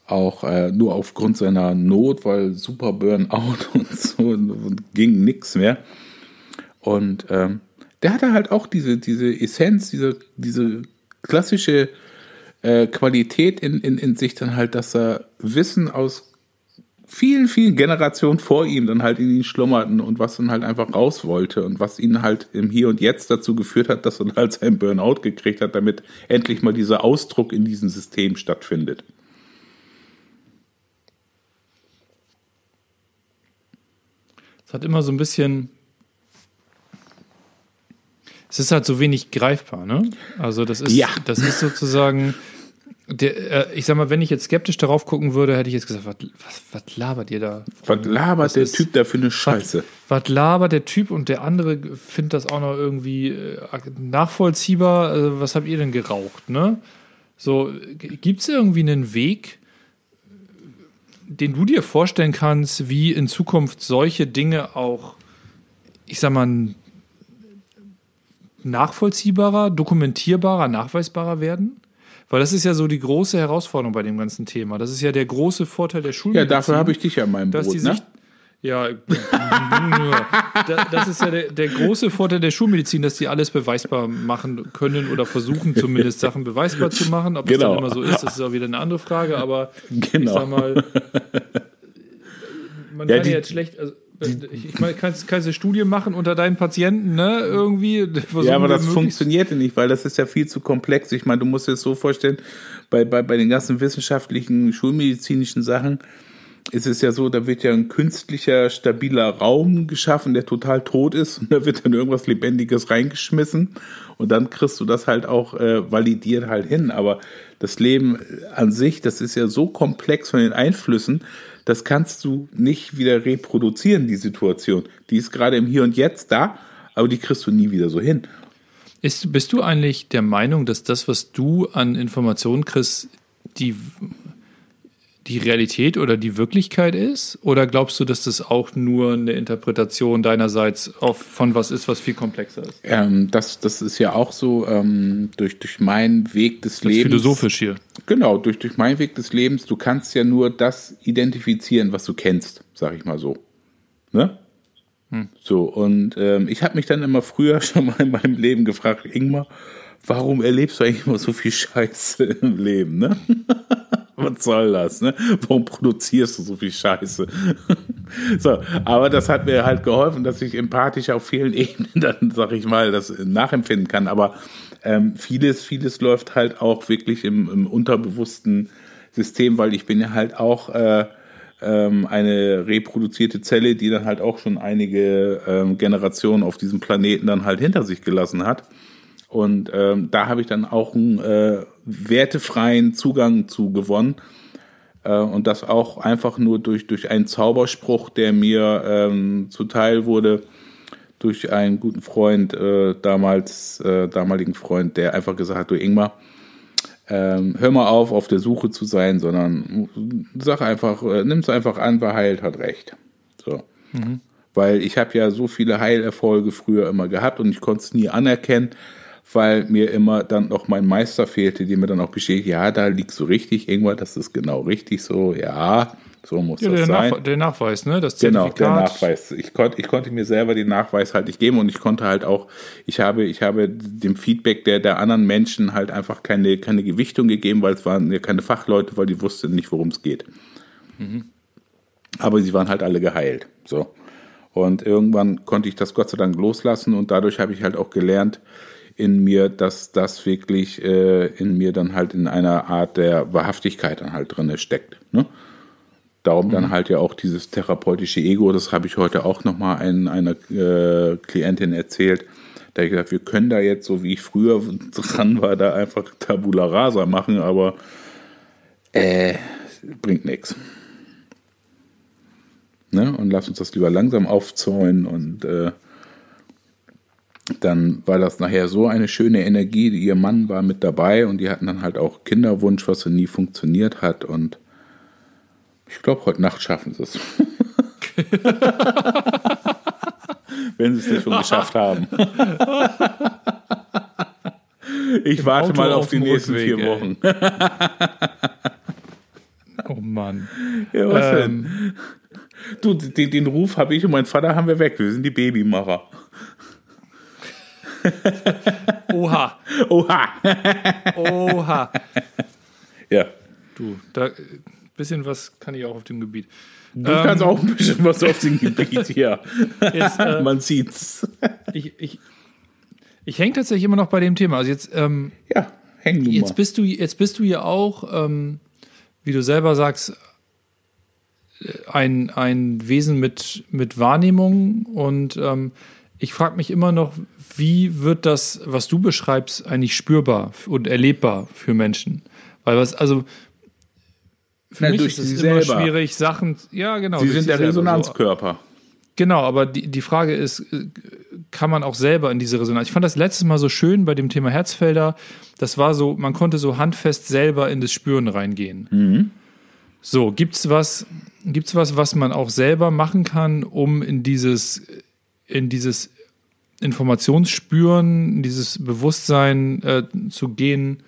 auch 0.06 0.43
äh, 0.43 0.71
nur 0.71 0.93
aufgrund 0.93 1.38
seiner 1.38 1.74
Not, 1.74 2.24
weil 2.24 2.54
super 2.54 2.93
Burnout 2.93 3.58
und 3.74 3.91
so 3.91 4.30
und 4.30 4.93
ging 4.93 5.24
nichts 5.24 5.56
mehr. 5.56 5.80
Und 6.82 7.26
ähm, 7.30 7.62
der 8.04 8.13
hatte 8.13 8.32
halt 8.32 8.52
auch 8.52 8.67
diese, 8.67 9.00
diese 9.00 9.34
Essenz, 9.34 9.89
diese, 9.89 10.19
diese 10.38 10.84
klassische 11.24 11.89
äh, 12.62 12.86
Qualität 12.86 13.60
in, 13.60 13.80
in, 13.82 13.98
in 13.98 14.15
sich 14.15 14.36
dann 14.36 14.56
halt, 14.56 14.76
dass 14.76 14.95
er 14.95 15.26
Wissen 15.39 15.89
aus 15.89 16.35
vielen, 17.08 17.48
vielen 17.48 17.76
Generationen 17.76 18.39
vor 18.39 18.65
ihm 18.65 18.88
dann 18.88 19.04
halt 19.04 19.20
in 19.20 19.30
ihn 19.30 19.44
schlummerten 19.44 20.02
und 20.02 20.20
was 20.20 20.38
dann 20.38 20.52
halt 20.52 20.63
einfach 20.63 20.94
raus 20.94 21.26
wollte 21.26 21.63
und 21.63 21.80
was 21.80 22.00
ihn 22.00 22.22
halt 22.22 22.50
im 22.54 22.70
Hier 22.70 22.89
und 22.89 23.02
Jetzt 23.02 23.30
dazu 23.30 23.56
geführt 23.56 23.89
hat, 23.89 24.06
dass 24.06 24.20
er 24.20 24.36
halt 24.36 24.54
seinen 24.54 24.80
Burnout 24.80 25.22
gekriegt 25.22 25.62
hat, 25.62 25.76
damit 25.76 26.04
endlich 26.28 26.62
mal 26.62 26.74
dieser 26.74 27.04
Ausdruck 27.04 27.54
in 27.54 27.65
diesem 27.65 27.89
System 27.89 28.36
stattfindet. 28.36 29.04
Es 34.68 34.74
hat 34.74 34.84
immer 34.84 35.04
so 35.04 35.12
ein 35.12 35.18
bisschen. 35.18 35.70
Es 38.50 38.60
ist 38.60 38.72
halt 38.72 38.86
so 38.86 39.00
wenig 39.00 39.32
greifbar, 39.32 39.86
ne? 39.86 40.10
Also 40.38 40.65
das 40.65 40.80
ist, 40.80 40.94
ja. 40.94 41.10
das 41.26 41.39
ist 41.39 41.60
sozusagen 41.60 42.34
der, 43.08 43.70
äh, 43.72 43.74
ich 43.76 43.86
sag 43.86 43.98
mal, 43.98 44.10
wenn 44.10 44.22
ich 44.22 44.30
jetzt 44.30 44.46
skeptisch 44.46 44.78
darauf 44.78 45.06
gucken 45.06 45.34
würde, 45.36 45.56
hätte 45.56 45.70
ich 45.70 45.76
jetzt 45.76 45.88
gesagt, 45.88 46.06
was, 46.06 46.15
was, 46.44 46.62
was 46.72 46.98
labert 46.98 47.30
ihr 47.30 47.39
da? 47.39 47.65
Was 47.86 48.06
labert 48.06 48.38
was 48.46 48.54
der 48.54 48.63
ist, 48.63 48.76
Typ 48.76 48.94
da 48.94 49.04
für 49.04 49.18
eine 49.18 49.30
Scheiße? 49.30 49.84
Was, 50.08 50.24
was, 50.24 50.30
labert 50.30 50.72
der 50.72 50.86
Typ 50.86 51.12
und 51.12 51.30
der 51.30 51.44
andere 51.44 51.78
findet 51.96 52.34
das 52.34 52.48
auch 52.48 52.60
noch 52.60 52.76
irgendwie 52.76 53.30
äh, 53.30 53.60
nachvollziehbar? 54.00 55.10
Also, 55.10 55.39
was 55.39 55.56
habt 55.56 55.68
ihr 55.68 55.78
denn 55.78 55.91
geraucht, 55.91 56.50
ne? 56.50 56.80
So, 57.38 57.72
gibt 57.98 58.39
es 58.39 58.50
irgendwie 58.50 58.80
einen 58.80 59.13
Weg, 59.13 59.60
den 61.28 61.54
du 61.54 61.65
dir 61.65 61.84
vorstellen 61.84 62.32
kannst, 62.32 62.88
wie 62.89 63.12
in 63.12 63.28
Zukunft 63.28 63.82
solche 63.82 64.26
Dinge 64.26 64.76
auch, 64.76 65.15
ich 66.06 66.20
sag 66.20 66.32
mal, 66.32 66.74
nachvollziehbarer, 68.63 69.70
dokumentierbarer, 69.70 70.70
nachweisbarer 70.70 71.39
werden? 71.39 71.82
Weil 72.30 72.40
das 72.40 72.54
ist 72.54 72.64
ja 72.64 72.74
so 72.74 72.88
die 72.88 73.00
große 73.00 73.38
Herausforderung 73.38 73.94
bei 73.94 74.02
dem 74.04 74.18
ganzen 74.18 74.46
Thema. 74.46 74.78
Das 74.80 74.90
ist 74.92 75.02
ja 75.02 75.12
der 75.12 75.26
große 75.26 75.66
Vorteil 75.66 76.02
der 76.02 76.12
Schulmedizin. 76.12 76.50
Ja, 76.50 76.56
dafür 76.58 76.76
habe 76.78 76.92
ich 76.92 76.98
dich 77.00 77.16
ja 77.18 77.26
in 77.26 77.32
meinem 77.32 77.52
dass 77.52 77.68
Boot, 77.68 77.76
die 77.76 77.82
ne? 77.82 77.92
sich, 77.94 78.02
ja, 78.62 78.88
Da- 80.68 80.88
das 80.92 81.08
ist 81.08 81.22
ja 81.22 81.30
der, 81.30 81.52
der 81.52 81.68
große 81.68 82.10
Vorteil 82.10 82.40
der 82.40 82.50
Schulmedizin, 82.52 83.02
dass 83.04 83.16
die 83.16 83.28
alles 83.28 83.52
beweisbar 83.52 84.08
machen 84.08 84.72
können 84.74 85.12
oder 85.12 85.26
versuchen 85.28 85.76
zumindest 85.76 86.20
Sachen 86.20 86.44
beweisbar 86.44 86.90
zu 86.90 87.10
machen. 87.12 87.38
Ob 87.38 87.46
Genau. 87.48 87.70
dann 87.76 87.78
immer 87.84 87.94
so 87.94 88.02
ist, 88.02 88.24
das 88.24 88.36
ist 88.38 88.42
auch 88.42 88.52
wieder 88.54 88.66
eine 88.66 88.80
andere 88.80 88.98
Frage. 89.00 89.38
Aber 89.38 89.72
ich 89.92 90.12
Genau. 90.12 90.34
sag 90.34 90.50
mal, 90.50 90.84
man 92.96 93.08
Ja, 93.08 93.18
kann 93.18 93.26
ja 93.28 93.32
jetzt 93.34 93.50
schlecht, 93.52 93.80
also, 93.80 93.94
ich, 94.21 94.65
ich 94.65 94.80
meine, 94.80 94.93
kannst, 94.93 95.28
kannst 95.28 95.47
du 95.47 95.54
Studie 95.54 95.84
machen 95.84 96.13
unter 96.13 96.36
deinen 96.36 96.56
Patienten, 96.56 97.15
ne? 97.15 97.39
Irgendwie. 97.41 98.08
Ja, 98.43 98.56
aber 98.56 98.67
das 98.67 98.82
möglichst- 98.82 98.93
funktionierte 98.93 99.56
nicht, 99.56 99.75
weil 99.75 99.88
das 99.88 100.06
ist 100.06 100.17
ja 100.17 100.25
viel 100.25 100.47
zu 100.47 100.60
komplex. 100.60 101.12
Ich 101.12 101.25
meine, 101.25 101.39
du 101.39 101.45
musst 101.45 101.67
dir 101.67 101.71
das 101.71 101.82
so 101.82 101.95
vorstellen, 101.95 102.38
bei, 102.89 103.06
bei, 103.06 103.21
bei 103.21 103.38
den 103.38 103.49
ganzen 103.49 103.80
wissenschaftlichen, 103.80 104.73
schulmedizinischen 104.73 105.63
Sachen 105.63 105.99
ist 106.71 106.88
es 106.88 107.01
ja 107.01 107.12
so, 107.12 107.30
da 107.30 107.45
wird 107.45 107.62
ja 107.62 107.71
ein 107.73 107.89
künstlicher, 107.89 108.71
stabiler 108.71 109.30
Raum 109.30 109.86
geschaffen, 109.86 110.34
der 110.34 110.47
total 110.47 110.82
tot 110.84 111.13
ist 111.13 111.38
und 111.38 111.51
da 111.51 111.63
wird 111.63 111.86
dann 111.86 111.93
irgendwas 111.93 112.25
Lebendiges 112.25 112.89
reingeschmissen 112.89 113.75
und 114.17 114.32
dann 114.32 114.49
kriegst 114.49 114.80
du 114.80 114.86
das 114.86 115.06
halt 115.06 115.28
auch 115.28 115.54
äh, 115.54 115.91
validiert 115.91 116.47
halt 116.47 116.65
hin. 116.67 116.89
Aber 116.89 117.19
das 117.60 117.80
Leben 117.80 118.17
an 118.56 118.71
sich, 118.71 119.01
das 119.01 119.21
ist 119.21 119.36
ja 119.36 119.45
so 119.47 119.67
komplex 119.67 120.32
von 120.32 120.39
den 120.39 120.54
Einflüssen, 120.54 121.23
das 121.65 121.84
kannst 121.84 122.23
du 122.23 122.47
nicht 122.56 122.97
wieder 122.97 123.25
reproduzieren, 123.25 124.08
die 124.08 124.15
Situation. 124.15 124.84
Die 125.10 125.17
ist 125.17 125.32
gerade 125.32 125.58
im 125.58 125.65
Hier 125.65 125.84
und 125.84 125.97
Jetzt 125.97 126.32
da, 126.32 126.58
aber 126.93 127.08
die 127.08 127.17
kriegst 127.17 127.45
du 127.45 127.51
nie 127.51 127.71
wieder 127.71 127.89
so 127.89 127.99
hin. 127.99 128.23
Ist, 129.01 129.32
bist 129.32 129.51
du 129.51 129.62
eigentlich 129.62 130.08
der 130.08 130.21
Meinung, 130.21 130.65
dass 130.65 130.84
das, 130.84 131.08
was 131.08 131.32
du 131.32 131.67
an 131.69 131.95
Informationen 131.95 132.65
kriegst, 132.65 133.10
die, 133.58 133.75
die 135.28 135.40
Realität 135.40 135.98
oder 135.98 136.18
die 136.18 136.38
Wirklichkeit 136.38 136.94
ist? 136.96 137.40
Oder 137.42 137.66
glaubst 137.68 138.00
du, 138.00 138.06
dass 138.06 138.24
das 138.24 138.42
auch 138.42 138.76
nur 138.76 139.14
eine 139.14 139.32
Interpretation 139.32 140.22
deinerseits 140.22 140.94
auf, 141.02 141.18
von 141.18 141.56
was 141.56 141.72
ist, 141.72 141.88
was 141.88 142.00
viel 142.00 142.14
komplexer 142.14 142.64
ist? 142.64 142.80
Ähm, 142.84 143.30
das, 143.32 143.60
das 143.60 143.82
ist 143.82 143.98
ja 143.98 144.14
auch 144.14 144.32
so 144.32 144.68
ähm, 144.68 145.30
durch, 145.38 145.60
durch 145.60 145.80
meinen 145.80 146.34
Weg 146.34 146.62
des 146.62 146.76
Das 146.76 146.84
Lebens. 146.84 147.04
philosophisch 147.04 147.58
hier. 147.58 147.76
Genau, 148.06 148.38
durch, 148.38 148.60
durch 148.60 148.78
meinen 148.78 149.00
Weg 149.00 149.16
des 149.16 149.34
Lebens. 149.34 149.66
Du 149.66 149.76
kannst 149.76 150.14
ja 150.14 150.24
nur 150.24 150.50
das 150.50 150.96
identifizieren, 151.04 151.92
was 151.92 152.06
du 152.06 152.14
kennst, 152.14 152.64
sag 152.74 152.96
ich 152.96 153.06
mal 153.06 153.18
so. 153.18 153.38
Ne? 154.12 154.38
So, 155.42 155.64
und 155.64 156.16
ähm, 156.18 156.48
ich 156.48 156.62
habe 156.64 156.76
mich 156.76 156.86
dann 156.86 157.04
immer 157.04 157.22
früher 157.22 157.62
schon 157.62 157.88
mal 157.88 157.96
in 158.00 158.12
meinem 158.12 158.36
Leben 158.36 158.66
gefragt, 158.66 159.06
Ingmar, 159.06 159.48
warum 160.06 160.44
erlebst 160.44 160.80
du 160.80 160.84
eigentlich 160.84 161.08
immer 161.08 161.18
so 161.18 161.34
viel 161.34 161.52
Scheiße 161.52 162.24
im 162.26 162.58
Leben, 162.64 162.98
ne? 163.00 163.18
Was 164.26 164.44
soll 164.44 164.74
das, 164.74 165.02
ne? 165.02 165.14
Warum 165.48 165.66
produzierst 165.66 166.40
du 166.40 166.44
so 166.44 166.56
viel 166.56 166.72
Scheiße? 166.72 167.28
so, 168.40 168.60
aber 168.84 169.10
das 169.10 169.30
hat 169.30 169.46
mir 169.46 169.66
halt 169.66 169.84
geholfen, 169.84 170.24
dass 170.24 170.42
ich 170.42 170.56
empathisch 170.56 171.10
auf 171.10 171.26
vielen 171.26 171.54
Ebenen 171.54 171.92
dann, 171.96 172.32
sag 172.32 172.52
ich 172.52 172.66
mal, 172.66 172.92
das 172.92 173.14
nachempfinden 173.24 173.88
kann. 173.88 174.08
Aber 174.08 174.36
ähm, 174.84 175.16
vieles, 175.16 175.64
vieles 175.64 176.02
läuft 176.02 176.36
halt 176.36 176.62
auch 176.62 176.90
wirklich 176.90 177.24
im, 177.24 177.50
im 177.50 177.68
unterbewussten 177.68 178.70
System, 179.12 179.58
weil 179.58 179.74
ich 179.74 179.86
bin 179.86 180.00
ja 180.00 180.12
halt 180.12 180.38
auch 180.38 180.70
äh, 180.74 181.06
ähm, 181.62 182.06
eine 182.06 182.68
reproduzierte 182.68 183.42
Zelle, 183.42 183.76
die 183.76 183.90
dann 183.90 184.06
halt 184.06 184.22
auch 184.22 184.40
schon 184.40 184.58
einige 184.58 185.42
ähm, 185.48 185.78
Generationen 185.78 186.44
auf 186.44 186.58
diesem 186.58 186.80
Planeten 186.80 187.28
dann 187.28 187.46
halt 187.46 187.60
hinter 187.60 187.84
sich 187.84 188.02
gelassen 188.02 188.46
hat. 188.46 188.64
Und 189.36 189.69
ähm, 189.74 190.08
da 190.12 190.28
habe 190.28 190.39
ich 190.39 190.48
dann 190.48 190.63
auch 190.63 190.95
einen 190.95 191.19
äh, 191.19 191.65
wertefreien 191.84 192.93
Zugang 192.93 193.50
zu 193.50 193.69
gewonnen. 193.74 194.15
Äh, 195.04 195.17
und 195.17 195.45
das 195.45 195.65
auch 195.65 195.98
einfach 195.98 196.38
nur 196.38 196.58
durch, 196.58 196.88
durch 196.88 197.12
einen 197.12 197.28
Zauberspruch, 197.28 198.10
der 198.10 198.32
mir 198.32 198.82
ähm, 198.86 199.48
zuteil 199.50 200.06
wurde 200.06 200.43
durch 201.19 201.52
einen 201.52 201.82
guten 201.82 202.02
Freund, 202.02 202.54
äh, 202.54 202.95
damals, 203.02 203.82
äh, 203.82 204.08
damaligen 204.08 204.54
Freund, 204.54 204.95
der 204.95 205.13
einfach 205.13 205.36
gesagt 205.36 205.60
hat, 205.60 205.71
du 205.71 205.76
Ingmar, 205.76 206.13
ähm, 207.10 207.56
hör 207.60 207.71
mal 207.71 207.88
auf, 207.88 208.13
auf 208.13 208.30
der 208.30 208.39
Suche 208.39 208.69
zu 208.69 208.86
sein, 208.86 209.19
sondern 209.19 209.89
sag 210.38 210.62
einfach, 210.62 211.04
äh, 211.04 211.26
nimm's 211.26 211.50
einfach 211.50 211.78
an, 211.78 212.00
wer 212.00 212.13
heilt, 212.13 212.41
hat 212.41 212.58
recht. 212.58 212.95
So. 213.43 213.63
Weil 214.54 214.82
ich 214.82 214.98
habe 214.98 215.17
ja 215.17 215.30
so 215.30 215.48
viele 215.48 215.82
Heilerfolge 215.82 216.52
früher 216.52 216.88
immer 216.88 217.10
gehabt 217.10 217.41
und 217.41 217.50
ich 217.50 217.60
konnte 217.60 217.84
es 217.84 217.93
nie 217.93 218.08
anerkennen, 218.08 218.69
weil 219.34 219.66
mir 219.66 219.92
immer 219.92 220.24
dann 220.24 220.50
noch 220.50 220.68
mein 220.68 220.86
Meister 220.86 221.28
fehlte, 221.28 221.66
der 221.66 221.78
mir 221.78 221.88
dann 221.88 222.00
auch 222.00 222.10
bestätigt, 222.10 222.48
ja, 222.48 222.72
da 222.72 222.88
liegst 222.88 223.20
du 223.20 223.26
richtig, 223.26 223.68
irgendwann, 223.68 223.98
das 223.98 224.18
ist 224.18 224.34
genau 224.34 224.62
richtig 224.62 225.02
so, 225.02 225.34
ja, 225.34 225.92
so 226.26 226.42
muss 226.42 226.62
Ja, 226.62 226.70
das 226.70 226.80
der, 226.80 226.88
sein. 226.88 227.10
Nachwe 227.10 227.22
der 227.22 227.38
Nachweis, 227.38 227.86
ne? 227.86 228.00
Das 228.00 228.20
Genau, 228.20 228.50
der 228.50 228.70
Nachweis. 228.70 229.32
Ich 229.32 229.54
konnte, 229.54 229.80
ich 229.80 229.88
konnte 229.88 230.12
mir 230.12 230.26
selber 230.26 230.56
den 230.56 230.68
Nachweis 230.68 231.14
halt 231.14 231.28
nicht 231.28 231.40
geben 231.40 231.60
und 231.60 231.70
ich 231.70 231.80
konnte 231.80 232.06
halt 232.06 232.26
auch, 232.26 232.48
ich 232.86 233.00
habe, 233.00 233.24
ich 233.24 233.42
habe 233.42 233.70
dem 233.70 234.16
Feedback 234.16 234.64
der, 234.66 234.80
der 234.80 235.00
anderen 235.00 235.26
Menschen 235.26 235.74
halt 235.74 235.92
einfach 235.92 236.24
keine, 236.24 236.58
keine 236.58 236.84
Gewichtung 236.84 237.28
gegeben, 237.28 237.62
weil 237.62 237.76
es 237.76 237.86
waren 237.86 238.12
ja 238.12 238.20
keine 238.20 238.42
Fachleute, 238.42 238.98
weil 238.98 239.06
die 239.06 239.22
wussten 239.22 239.54
nicht, 239.54 239.72
worum 239.72 239.90
es 239.90 240.02
geht. 240.02 240.26
Aber 242.20 242.42
sie 242.42 242.54
waren 242.54 242.70
halt 242.70 242.82
alle 242.82 243.02
geheilt. 243.02 243.48
So. 243.66 243.94
Und 244.54 244.84
irgendwann 244.84 245.46
konnte 245.46 245.68
ich 245.68 245.76
das 245.76 245.94
Gott 245.94 246.10
sei 246.10 246.18
Dank 246.18 246.36
loslassen 246.36 246.94
und 246.94 247.12
dadurch 247.12 247.40
habe 247.40 247.54
ich 247.54 247.62
halt 247.62 247.76
auch 247.76 247.90
gelernt 247.90 248.40
in 248.95 249.23
mir, 249.23 249.49
dass 249.49 249.91
das 249.91 250.25
wirklich 250.25 250.84
äh, 250.84 251.27
in 251.27 251.58
mir 251.58 251.73
dann 251.73 251.93
halt 251.93 252.13
in 252.13 252.27
einer 252.27 252.69
Art 252.69 252.97
der 252.97 253.34
Wahrhaftigkeit 253.34 254.01
dann 254.01 254.13
halt 254.13 254.36
drin 254.36 254.58
steckt. 254.58 254.97
Ne? 255.12 255.25
Darum 256.23 256.49
dann 256.49 256.69
halt 256.69 256.89
ja 256.89 256.97
auch 256.97 257.13
dieses 257.13 257.49
therapeutische 257.49 258.19
Ego, 258.19 258.51
das 258.51 258.71
habe 258.71 258.88
ich 258.88 258.97
heute 258.97 259.25
auch 259.25 259.43
nochmal 259.43 259.77
ein, 259.77 260.08
einer 260.08 260.31
äh, 260.49 261.17
Klientin 261.17 261.73
erzählt. 261.73 262.25
Da 262.73 262.81
habe 262.81 262.86
ich 262.86 262.91
gesagt, 262.91 263.12
wir 263.12 263.19
können 263.19 263.49
da 263.49 263.60
jetzt, 263.60 263.86
so 263.86 264.01
wie 264.01 264.13
ich 264.13 264.21
früher 264.21 264.62
dran 264.91 265.41
war, 265.41 265.55
da 265.55 265.73
einfach 265.73 266.03
Tabula 266.17 266.65
Rasa 266.65 267.05
machen, 267.05 267.39
aber 267.39 267.75
äh, 268.91 269.36
bringt 270.01 270.25
nichts. 270.25 270.55
Ne? 272.91 273.15
Und 273.15 273.29
lass 273.29 273.49
uns 273.49 273.58
das 273.58 273.75
lieber 273.75 273.89
langsam 273.89 274.25
aufzäunen 274.25 275.05
und 275.05 275.43
äh, 275.43 275.71
dann 277.60 278.01
war 278.05 278.17
das 278.17 278.39
nachher 278.39 278.67
so 278.67 278.88
eine 278.88 279.08
schöne 279.08 279.45
Energie. 279.45 279.89
Ihr 279.89 280.15
Mann 280.15 280.49
war 280.49 280.62
mit 280.63 280.84
dabei 280.84 281.27
und 281.27 281.38
die 281.38 281.49
hatten 281.49 281.67
dann 281.67 281.81
halt 281.81 281.97
auch 281.97 282.23
Kinderwunsch, 282.23 282.88
was 282.88 283.01
so 283.01 283.10
nie 283.10 283.27
funktioniert 283.27 284.01
hat. 284.01 284.25
Und 284.25 284.58
ich 285.88 286.01
glaube, 286.01 286.25
heute 286.25 286.41
Nacht 286.41 286.62
schaffen 286.62 286.93
sie 286.93 287.03
es. 287.03 287.19
Wenn 290.77 290.95
sie 290.95 291.01
es 291.01 291.08
nicht 291.12 291.23
schon 291.23 291.38
geschafft 291.38 291.75
haben. 291.75 292.08
Ich 295.23 295.45
warte 295.45 295.69
Auto 295.69 295.81
mal 295.81 295.91
auf 295.93 295.99
auf 296.05 296.10
die 296.10 296.19
nächsten 296.19 296.53
Rückweg, 296.53 296.77
vier. 296.77 296.88
Wochen. 296.88 297.17
Oh 299.88 300.01
Mann. 300.01 300.47
Ja, 300.93 301.08
was 301.12 301.31
denn? 301.31 301.65
Ähm, 301.65 301.93
Du, 302.81 302.93
den, 302.93 303.29
den 303.29 303.47
Ruf 303.47 303.77
habe 303.77 303.95
ich 303.95 304.03
und 304.05 304.12
mein 304.12 304.25
Vater 304.25 304.55
haben 304.55 304.67
wir 304.67 304.79
weg. 304.79 304.97
Wir 304.97 305.12
sind 305.12 305.23
die 305.23 305.31
Babymacher. 305.31 306.03
oha. 309.13 309.60
Oha! 309.89 310.28
Oha. 311.15 311.91
Ja. 313.10 313.26
Du, 313.76 314.00
da 314.13 314.30
bisschen 314.98 315.26
was 315.26 315.60
kann 315.60 315.76
ich 315.76 315.84
auch 315.86 315.96
auf 315.96 316.04
dem 316.04 316.20
Gebiet. 316.22 316.48
Du 316.94 317.12
kannst 317.12 317.44
auch 317.44 317.62
ein 317.62 317.76
bisschen 317.76 318.04
was 318.06 318.24
auf 318.24 318.39
dem 318.39 318.58
Gebiet 318.60 319.08
hier. 319.08 319.41
Jetzt, 319.94 320.20
äh, 320.20 320.41
Man 320.41 320.62
sieht's. 320.62 321.28
ich 321.74 321.94
ich, 322.00 322.20
ich 323.26 323.39
hänge 323.39 323.52
tatsächlich 323.54 323.84
immer 323.84 323.98
noch 323.98 324.08
bei 324.08 324.22
dem 324.22 324.36
Thema. 324.36 324.58
Also 324.58 324.72
jetzt, 324.72 324.91
ähm, 324.94 325.34
Ja, 325.54 325.72
häng 326.00 326.24
du 326.24 326.32
jetzt 326.32 326.50
mal. 326.50 326.56
bist 326.56 326.78
du, 326.78 326.84
jetzt 326.84 327.18
bist 327.18 327.38
du 327.39 327.44
ja 327.44 327.63
auch, 327.63 328.26
ähm, 328.26 328.60
wie 329.26 329.34
du 329.34 329.44
selber 329.44 329.76
sagst, 329.76 330.13
ein, 331.88 332.30
ein 332.30 332.88
Wesen 332.88 333.20
mit, 333.20 333.63
mit 333.72 333.98
Wahrnehmung 333.98 334.84
und 334.86 335.36
ähm, 335.38 335.72
ich 336.19 336.34
frage 336.34 336.56
mich 336.56 336.71
immer 336.71 336.91
noch, 336.91 337.13
wie 337.58 338.01
wird 338.01 338.25
das, 338.25 338.62
was 338.65 338.88
du 338.88 338.99
beschreibst, 338.99 339.65
eigentlich 339.65 339.95
spürbar 339.95 340.51
und 340.65 340.88
erlebbar 340.88 341.47
für 341.54 341.73
Menschen? 341.73 342.21
Weil 342.63 342.78
was, 342.78 342.93
also 342.93 343.25
für 344.71 344.86
Na, 344.86 344.89
mich 344.89 345.01
ist 345.01 345.19
es 345.19 345.32
immer 345.32 345.62
selber. 345.62 345.82
schwierig, 345.82 346.15
Sachen, 346.15 346.58
ja 346.71 346.97
genau. 346.97 347.19
Sie 347.19 347.30
sind 347.30 347.47
der 347.47 347.60
Resonanzkörper. 347.60 348.60
Genau, 349.17 349.41
aber 349.41 349.65
die, 349.65 349.88
die 349.88 350.01
Frage 350.01 350.36
ist, 350.36 350.60
äh, 350.73 350.88
kann 351.51 351.69
man 351.69 351.84
auch 351.84 351.95
selber 351.95 352.32
in 352.32 352.39
diese 352.39 352.60
Resonanz? 352.60 352.88
Ich 352.88 352.91
fand 352.93 353.06
das 353.06 353.15
letztes 353.15 353.45
Mal 353.45 353.58
so 353.58 353.69
schön 353.69 354.04
bei 354.04 354.13
dem 354.13 354.28
Thema 354.28 354.49
Herzfelder. 354.49 355.15
Das 355.58 355.78
war 355.78 355.93
so, 355.93 356.15
man 356.15 356.34
konnte 356.34 356.58
so 356.58 356.78
handfest 356.78 357.28
selber 357.28 357.69
in 357.69 357.80
das 357.80 357.93
Spüren 357.93 358.28
reingehen. 358.28 359.32
So, 360.01 360.34
gibt's 360.34 360.69
was, 360.69 361.06
gibt's 361.45 361.75
was, 361.75 361.95
was 361.95 362.13
man 362.15 362.34
auch 362.34 362.49
selber 362.49 362.91
machen 362.91 363.23
kann, 363.23 363.63
um 363.63 364.01
in 364.01 364.21
dieses, 364.21 364.82
in 365.47 365.69
dieses 365.69 366.10
Informationsspüren, 366.81 368.38
in 368.38 368.43
dieses 368.43 368.84
Bewusstsein 368.84 369.81
äh, 369.84 370.03
zu 370.29 370.49
gehen, 370.49 371.03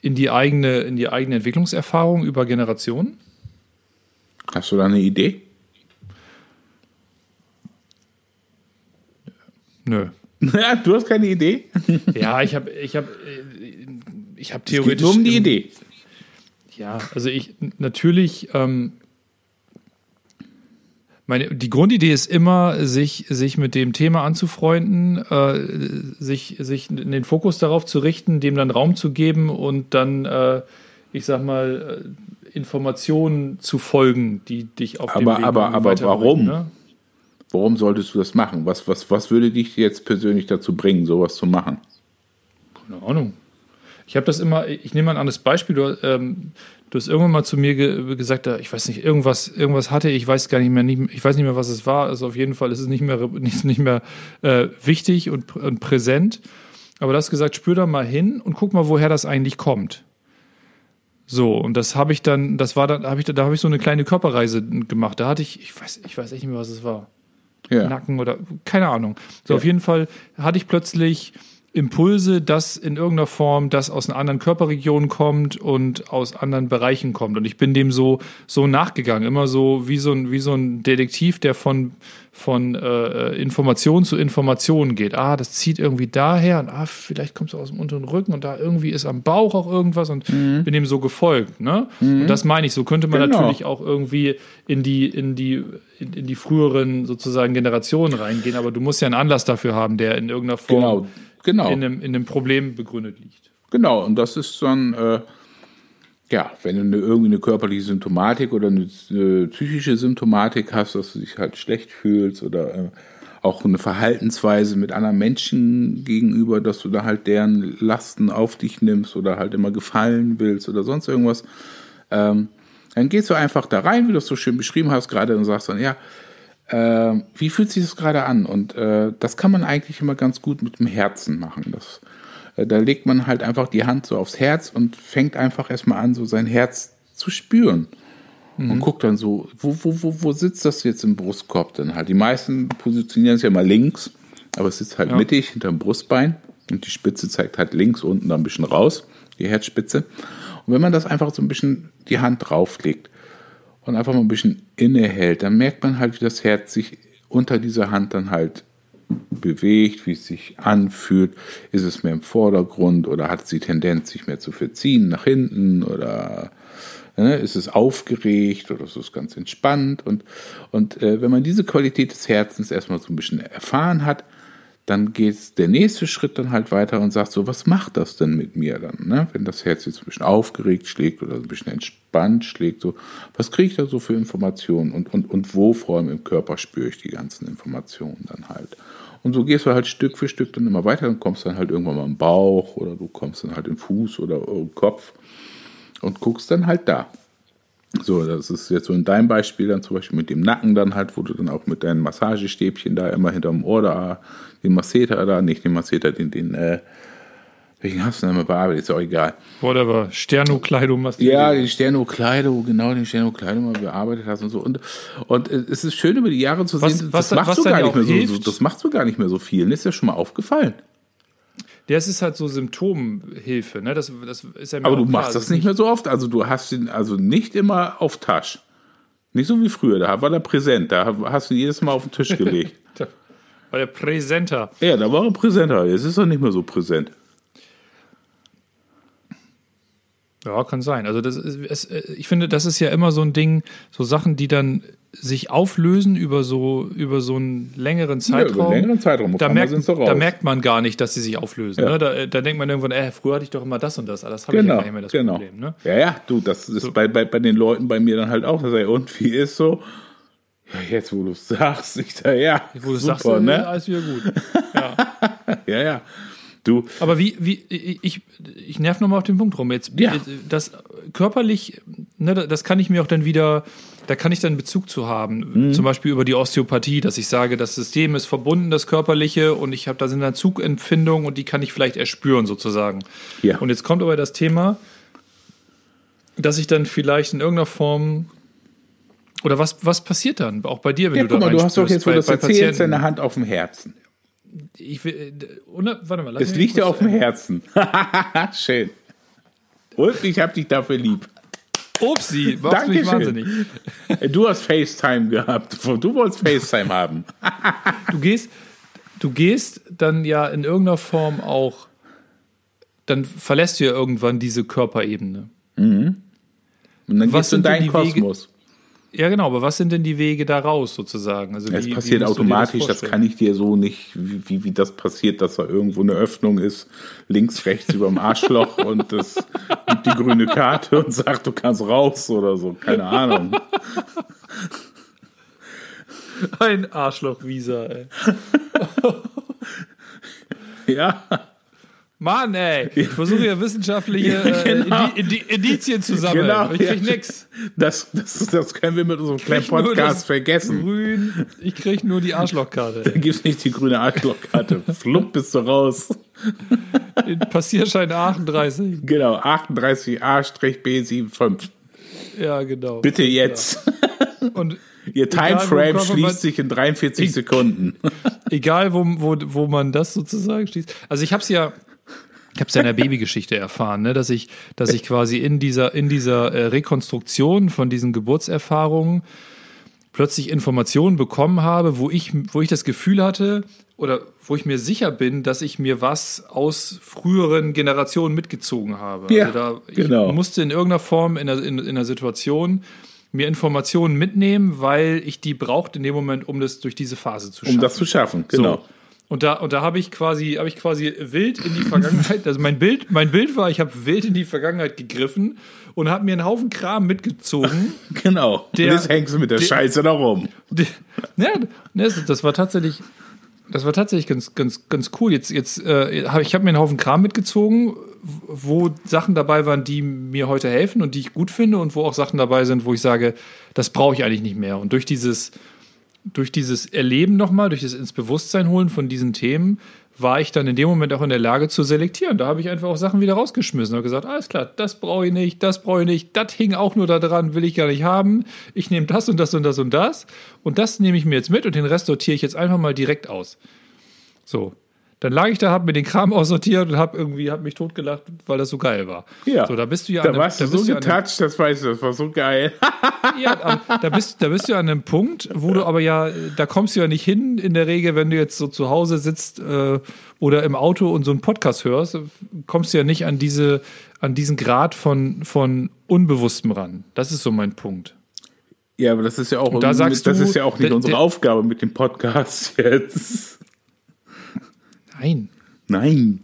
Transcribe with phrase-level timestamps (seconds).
[0.00, 3.18] in die eigene, in die eigene Entwicklungserfahrung über Generationen.
[4.54, 5.40] Hast du da eine Idee?
[9.86, 10.08] Nö.
[10.40, 11.64] du hast keine Idee?
[12.14, 13.08] Ja, ich habe ich hab,
[14.36, 15.02] ich hab Es geht theoretisch.
[15.02, 15.70] nur um die Idee.
[16.76, 18.92] Ja, also ich natürlich, ähm,
[21.26, 27.24] meine, die Grundidee ist immer, sich, sich mit dem Thema anzufreunden, äh, sich, sich den
[27.24, 30.62] Fokus darauf zu richten, dem dann Raum zu geben und dann, äh,
[31.12, 36.00] ich sag mal, äh, Informationen zu folgen, die dich auf dem Aber- Weg aber- aber
[36.00, 36.44] warum?
[36.44, 36.66] Ne?
[37.50, 38.66] Warum solltest du das machen?
[38.66, 41.78] Was, was, was würde dich jetzt persönlich dazu bringen, sowas zu machen?
[42.88, 43.32] Keine Ahnung.
[44.06, 45.74] Ich habe das immer, ich nehme mal ein anderes Beispiel.
[45.76, 46.52] Du, ähm,
[46.94, 50.08] du hast irgendwann mal zu mir ge gesagt, äh, ich weiß nicht, irgendwas, irgendwas hatte
[50.08, 52.06] ich, ich weiß gar nicht mehr, nicht, ich weiß nicht mehr, was es war.
[52.06, 54.00] Also auf jeden Fall ist es nicht mehr, nicht, nicht mehr
[54.42, 56.40] äh, wichtig und, und präsent.
[57.00, 60.04] Aber du hast gesagt, spür da mal hin und guck mal, woher das eigentlich kommt.
[61.26, 63.66] So, und das habe ich dann, das war dann, habe ich, da habe ich so
[63.66, 65.18] eine kleine Körperreise gemacht.
[65.18, 67.08] Da hatte ich, ich weiß, ich weiß echt nicht mehr, was es war.
[67.70, 67.88] Ja.
[67.88, 69.16] Nacken oder keine Ahnung.
[69.44, 69.56] So, Ja.
[69.56, 70.06] auf jeden Fall
[70.38, 71.32] hatte ich plötzlich
[71.74, 77.12] Impulse, dass in irgendeiner Form das aus einer anderen Körperregion kommt und aus anderen Bereichen
[77.12, 77.36] kommt.
[77.36, 80.84] Und ich bin dem so, so nachgegangen, immer so wie so ein, wie so ein
[80.84, 81.90] Detektiv, der von,
[82.30, 85.16] von äh, Information zu Information geht.
[85.16, 88.44] Ah, das zieht irgendwie daher und ah, vielleicht kommt es aus dem unteren Rücken und
[88.44, 91.60] da irgendwie ist am Bauch auch irgendwas und bin dem so gefolgt.
[91.60, 91.88] Ne?
[92.00, 93.40] Und das meine ich, so könnte man Genau.
[93.40, 94.36] natürlich auch irgendwie
[94.68, 95.64] in die, in die,
[95.98, 99.96] in, in die früheren sozusagen Generationen reingehen, aber du musst ja einen Anlass dafür haben,
[99.96, 101.06] der in irgendeiner Form Genau,
[101.44, 101.70] genau.
[101.70, 103.50] in, einem, in einem Problem begründet liegt.
[103.70, 105.20] Genau, und das ist dann, äh,
[106.30, 111.12] ja, wenn du eine, irgendwie eine körperliche Symptomatik oder eine äh, psychische Symptomatik hast, dass
[111.12, 112.88] du dich halt schlecht fühlst oder äh,
[113.42, 118.80] auch eine Verhaltensweise mit anderen Menschen gegenüber, dass du da halt deren Lasten auf dich
[118.80, 121.44] nimmst oder halt immer gefallen willst oder sonst irgendwas,
[122.10, 122.48] ähm,
[122.94, 125.44] dann gehst du einfach da rein, wie du es so schön beschrieben hast gerade und
[125.44, 125.96] sagst dann, ja,
[126.68, 128.46] äh, wie fühlt sich das gerade an?
[128.46, 131.72] Und äh, das kann man eigentlich immer ganz gut mit dem Herzen machen.
[131.72, 132.00] Das,
[132.56, 135.98] äh, da legt man halt einfach die Hand so aufs Herz und fängt einfach erstmal
[135.98, 137.88] an, so sein Herz zu spüren.
[138.56, 142.08] Und guckt dann so, wo, wo, wo, wo sitzt das jetzt im Brustkorb denn halt?
[142.08, 144.12] Die meisten positionieren es ja mal links,
[144.56, 145.16] aber es sitzt halt Ja.
[145.16, 146.36] mittig hinterm Brustbein
[146.70, 149.08] und die Spitze zeigt halt links unten da ein bisschen raus,
[149.40, 150.04] die Herzspitze.
[150.66, 153.10] Und wenn man das einfach so ein bisschen die Hand drauflegt
[153.84, 157.58] und einfach mal ein bisschen innehält, dann merkt man halt, wie das Herz sich unter
[157.58, 158.64] dieser Hand dann halt
[159.30, 161.34] bewegt, wie es sich anfühlt.
[161.72, 165.24] Ist es mehr im Vordergrund oder hat es die Tendenz, sich mehr zu verziehen nach
[165.24, 166.52] hinten oder
[167.16, 170.06] ne, ist es aufgeregt oder ist es ganz entspannt?
[170.06, 170.24] Und,
[170.70, 174.24] und äh, wenn man diese Qualität des Herzens erstmal so ein bisschen erfahren hat,
[174.86, 178.36] dann geht der nächste Schritt dann halt weiter und sagt so, was macht das denn
[178.36, 179.28] mit mir dann, ne?
[179.32, 182.94] wenn das Herz jetzt ein bisschen aufgeregt schlägt oder ein bisschen entspannt schlägt, so,
[183.34, 186.58] was kriege ich da so für Informationen und, und, und wo vor allem im Körper
[186.58, 188.76] spüre ich die ganzen Informationen dann halt.
[189.22, 191.70] Und so gehst du halt Stück für Stück dann immer weiter und kommst dann halt
[191.70, 195.14] irgendwann mal im Bauch oder du kommst dann halt im Fuß oder im Kopf
[196.02, 197.08] und guckst dann halt da.
[198.02, 200.94] So, das ist jetzt so in deinem Beispiel dann zum Beispiel mit dem Nacken dann
[200.94, 204.20] halt, wo du dann auch mit deinen Massagestäbchen da immer hinterm Ohr da,
[204.62, 206.80] den Masseter da, nicht den Masseter, den, den, äh,
[207.80, 209.34] welchen hast du denn immer bearbeitet, ist auch egal.
[209.60, 210.08] Whatever.
[210.10, 211.24] Sternokleidung machst du.
[211.24, 214.60] Ja, den Sternokleido, genau, den Sternokleido mal bearbeitet hast und so.
[214.60, 214.80] Und,
[215.26, 217.56] und äh, es ist schön über die Jahre zu Was- sehen, was- das machst was
[217.58, 219.70] du dann gar nicht mehr so, so, das machst du gar nicht mehr so viel.
[219.70, 220.74] Ist ja schon mal aufgefallen.
[221.86, 223.82] Das ist halt so Symptomhilfe.
[223.82, 223.92] Ne?
[223.94, 225.22] Das, das ist ja Aber du klar.
[225.22, 226.08] machst das nicht mehr so oft.
[226.08, 228.58] Also du hast ihn also nicht immer auf Tasch.
[229.34, 232.04] Nicht so wie früher, da war er präsent, da hast du ihn jedes Mal auf
[232.04, 232.76] den Tisch gelegt.
[233.70, 234.70] Weil der Präsenter.
[234.78, 237.10] ja, da war er präsenter, jetzt ist er nicht mehr so präsent.
[240.44, 241.06] Ja, kann sein.
[241.06, 244.04] Also das ist, es, äh, ich finde, das ist ja immer so ein Ding, so
[244.04, 244.82] Sachen, die dann
[245.20, 248.54] sich auflösen über so über so einen längeren Zeitraum.
[248.54, 249.36] über einen längeren Zeitraum.
[249.38, 251.84] Da merkt, da merkt man gar nicht, dass sie sich auflösen.
[251.84, 251.90] Ja.
[251.90, 251.98] Ne?
[251.98, 254.24] Da, äh, da denkt man irgendwann, äh, früher hatte ich doch immer das und das.
[254.24, 255.32] Ah, Das habe ich ja Genau, gar nicht mehr das genau.
[255.34, 255.58] Problem.
[255.60, 255.74] Ne?
[255.84, 258.62] Ja, ja, du, das ist bei, bei, bei den Leuten bei mir dann halt auch.
[258.62, 259.82] Da ich, und wie ist so?
[260.72, 263.66] Ja, jetzt, wo du es sagst, ich sag, ja, Wo du super, sagst, äh, ne?
[263.66, 264.32] alles wieder gut.
[265.66, 266.00] Ja, ja.
[266.64, 268.22] Du, Aber wie, wie, ich,
[268.66, 269.70] ich nerv nochmal auf den Punkt rum.
[269.70, 270.14] Jetzt, Ja.
[270.48, 270.72] das
[271.12, 271.82] körperlich,
[272.16, 273.64] ne, das kann ich mir auch dann wieder,
[274.06, 275.68] da kann ich dann Bezug zu haben.
[275.68, 275.72] Mhm.
[275.72, 279.72] Zum Beispiel über die Osteopathie, dass ich sage, das System ist verbunden, das körperliche, und
[279.72, 283.00] ich habe da sind dann Zugempfindungen und die kann ich vielleicht erspüren sozusagen.
[283.42, 283.58] Ja.
[283.58, 284.76] Und jetzt kommt aber das Thema,
[286.36, 288.26] dass ich dann vielleicht in irgendeiner Form
[289.44, 290.64] Oder was, was passiert dann?
[290.64, 292.16] Auch bei dir, wenn Ja, du guck da mal, du hast doch jetzt, wo du
[292.16, 293.94] das erzählst, deine Hand auf dem Herzen.
[294.78, 295.32] Ich will, äh,
[295.70, 297.62] ohne, warte mal, lass Es mich liegt dir auf dem Herzen.
[298.52, 298.90] Schön.
[299.96, 301.28] Ulf, ich hab dich dafür lieb.
[302.00, 303.46] Upsi, machst mich wahnsinnig.
[304.30, 305.78] Du hast FaceTime gehabt.
[305.84, 307.24] Du wolltest FaceTime haben.
[308.10, 308.50] Du gehst,
[309.20, 311.86] du gehst dann ja in irgendeiner Form auch,
[313.06, 315.48] dann verlässt du ja irgendwann diese Körperebene.
[315.76, 316.22] Und
[317.06, 318.48] dann Was gehst du in deinen die Wege- Kosmos.
[319.16, 321.54] Ja, genau, aber was sind denn die Wege da raus sozusagen?
[321.54, 323.12] Also Es wie- wie passiert dir automatisch, das, vorstellen?
[323.12, 326.58] kann ich dir so nicht, wie, wie, wie das passiert, dass da irgendwo eine Öffnung
[326.58, 326.88] ist,
[327.28, 329.36] links, rechts über dem Arschloch und das
[329.86, 332.72] gibt die grüne Karte und sagt, du kannst raus oder so.
[332.72, 333.56] Keine Ahnung.
[336.58, 338.06] Ein Arschloch-Visa, ey.
[340.86, 341.22] Ja,
[342.24, 342.88] Mann, ey.
[342.94, 345.10] Ich versuche ja wissenschaftliche äh, Genau.
[345.14, 346.46] Indi Indi Indizien zu sammeln.
[346.46, 347.12] Genau, ich krieg ja.
[347.12, 347.46] nix.
[347.76, 350.80] das, das, das können wir mit unserem kleinen Podcast vergessen.
[350.80, 351.44] Grün.
[351.60, 353.02] Ich krieg nur die Arschlochkarte.
[353.02, 354.80] Da gibt es nicht die grüne Arschlochkarte.
[354.98, 356.08] Flupp bist du raus.
[357.26, 359.00] Den Passierschein 38.
[359.02, 361.68] Genau, 38A-B75.
[362.40, 363.02] Ja, genau.
[363.02, 363.80] Bitte jetzt.
[364.54, 364.78] Und
[365.12, 367.98] Ihr Timeframe schließt sich in 43 Sekunden.
[368.50, 370.94] egal, wo, wo, wo man das sozusagen schließt.
[371.10, 371.74] Also ich habe es ja,
[372.54, 375.58] ich habe es ja in der Babygeschichte erfahren, ne, dass ich, dass ich quasi in
[375.58, 379.22] dieser, in dieser äh, Rekonstruktion von diesen Geburtserfahrungen
[380.12, 383.64] plötzlich Informationen bekommen habe, wo ich, wo ich das Gefühl hatte
[383.96, 389.32] oder wo ich mir sicher bin, dass ich mir was aus früheren Generationen mitgezogen habe.
[389.34, 390.32] Ja, also da, ich genau.
[390.32, 392.84] musste in irgendeiner Form in der, in, in der Situation
[393.32, 397.50] mir Informationen mitnehmen, weil ich die brauchte in dem Moment, um das durch diese Phase
[397.50, 397.74] zu schaffen.
[397.74, 398.76] Um das zu schaffen, genau.
[398.76, 398.82] So.
[399.28, 402.60] Und da, und da habe ich quasi, habe ich quasi wild in die Vergangenheit, also
[402.60, 405.58] mein Bild, mein Bild war, ich habe wild in die Vergangenheit gegriffen
[405.94, 407.92] und habe mir einen Haufen Kram mitgezogen.
[408.22, 408.68] Genau.
[408.76, 410.48] Der- und jetzt hängst du mit der der- Scheiße da rum.
[410.70, 410.86] Die-
[411.36, 411.48] ja,
[411.94, 413.02] das, das war tatsächlich,
[413.70, 415.32] das war tatsächlich ganz, ganz, ganz cool.
[415.32, 419.84] Jetzt, jetzt, äh, hab, ich habe mir einen Haufen Kram mitgezogen, wo Sachen dabei waren,
[419.84, 422.84] die mir heute helfen und die ich gut finde und wo auch Sachen dabei sind,
[422.84, 423.34] wo ich sage,
[423.72, 424.78] das brauche ich eigentlich nicht mehr.
[424.78, 425.50] Und durch dieses,
[426.24, 429.78] durch dieses Erleben nochmal, durch das ins Bewusstsein holen von diesen Themen,
[430.16, 432.38] war ich dann in dem Moment auch in der Lage zu selektieren.
[432.38, 435.32] Da habe ich einfach auch Sachen wieder rausgeschmissen und gesagt, alles klar, das brauche ich
[435.32, 438.04] nicht, das brauche ich nicht, das hing auch nur da dran, will ich gar nicht
[438.04, 438.44] haben.
[438.74, 440.26] Ich nehme das und das und das und das
[440.62, 442.94] und das nehme ich mir jetzt mit und den Rest sortiere ich jetzt einfach mal
[442.94, 443.58] direkt aus.
[444.44, 444.74] So.
[445.24, 448.24] Dann lag ich da, habe mir den Kram aussortiert und habe irgendwie hab mich totgelacht,
[448.44, 449.24] weil das so geil war.
[449.46, 449.66] Ja.
[449.66, 451.58] So, da bist du ja Da an einem- warst du so du einem- getoucht, das
[451.58, 452.74] weißt du, das war so geil.
[453.42, 456.94] ja, da bist, da bist du an einem Punkt, wo du aber ja, da kommst
[456.94, 459.98] du ja nicht hin in der Regel, wenn du jetzt so zu Hause sitzt äh,
[460.40, 462.18] oder im Auto und so einen Podcast hörst,
[462.66, 463.80] kommst du ja nicht an diese,
[464.20, 467.04] an diesen Grad von, von Unbewusstem ran.
[467.14, 468.14] Das ist so mein Punkt.
[468.98, 471.16] Ja, aber das ist ja auch, da sagst das du, ist ja auch nicht unsere
[471.16, 473.58] Aufgabe mit dem Podcast jetzt.
[475.20, 475.48] Nein,
[475.88, 476.40] Nein.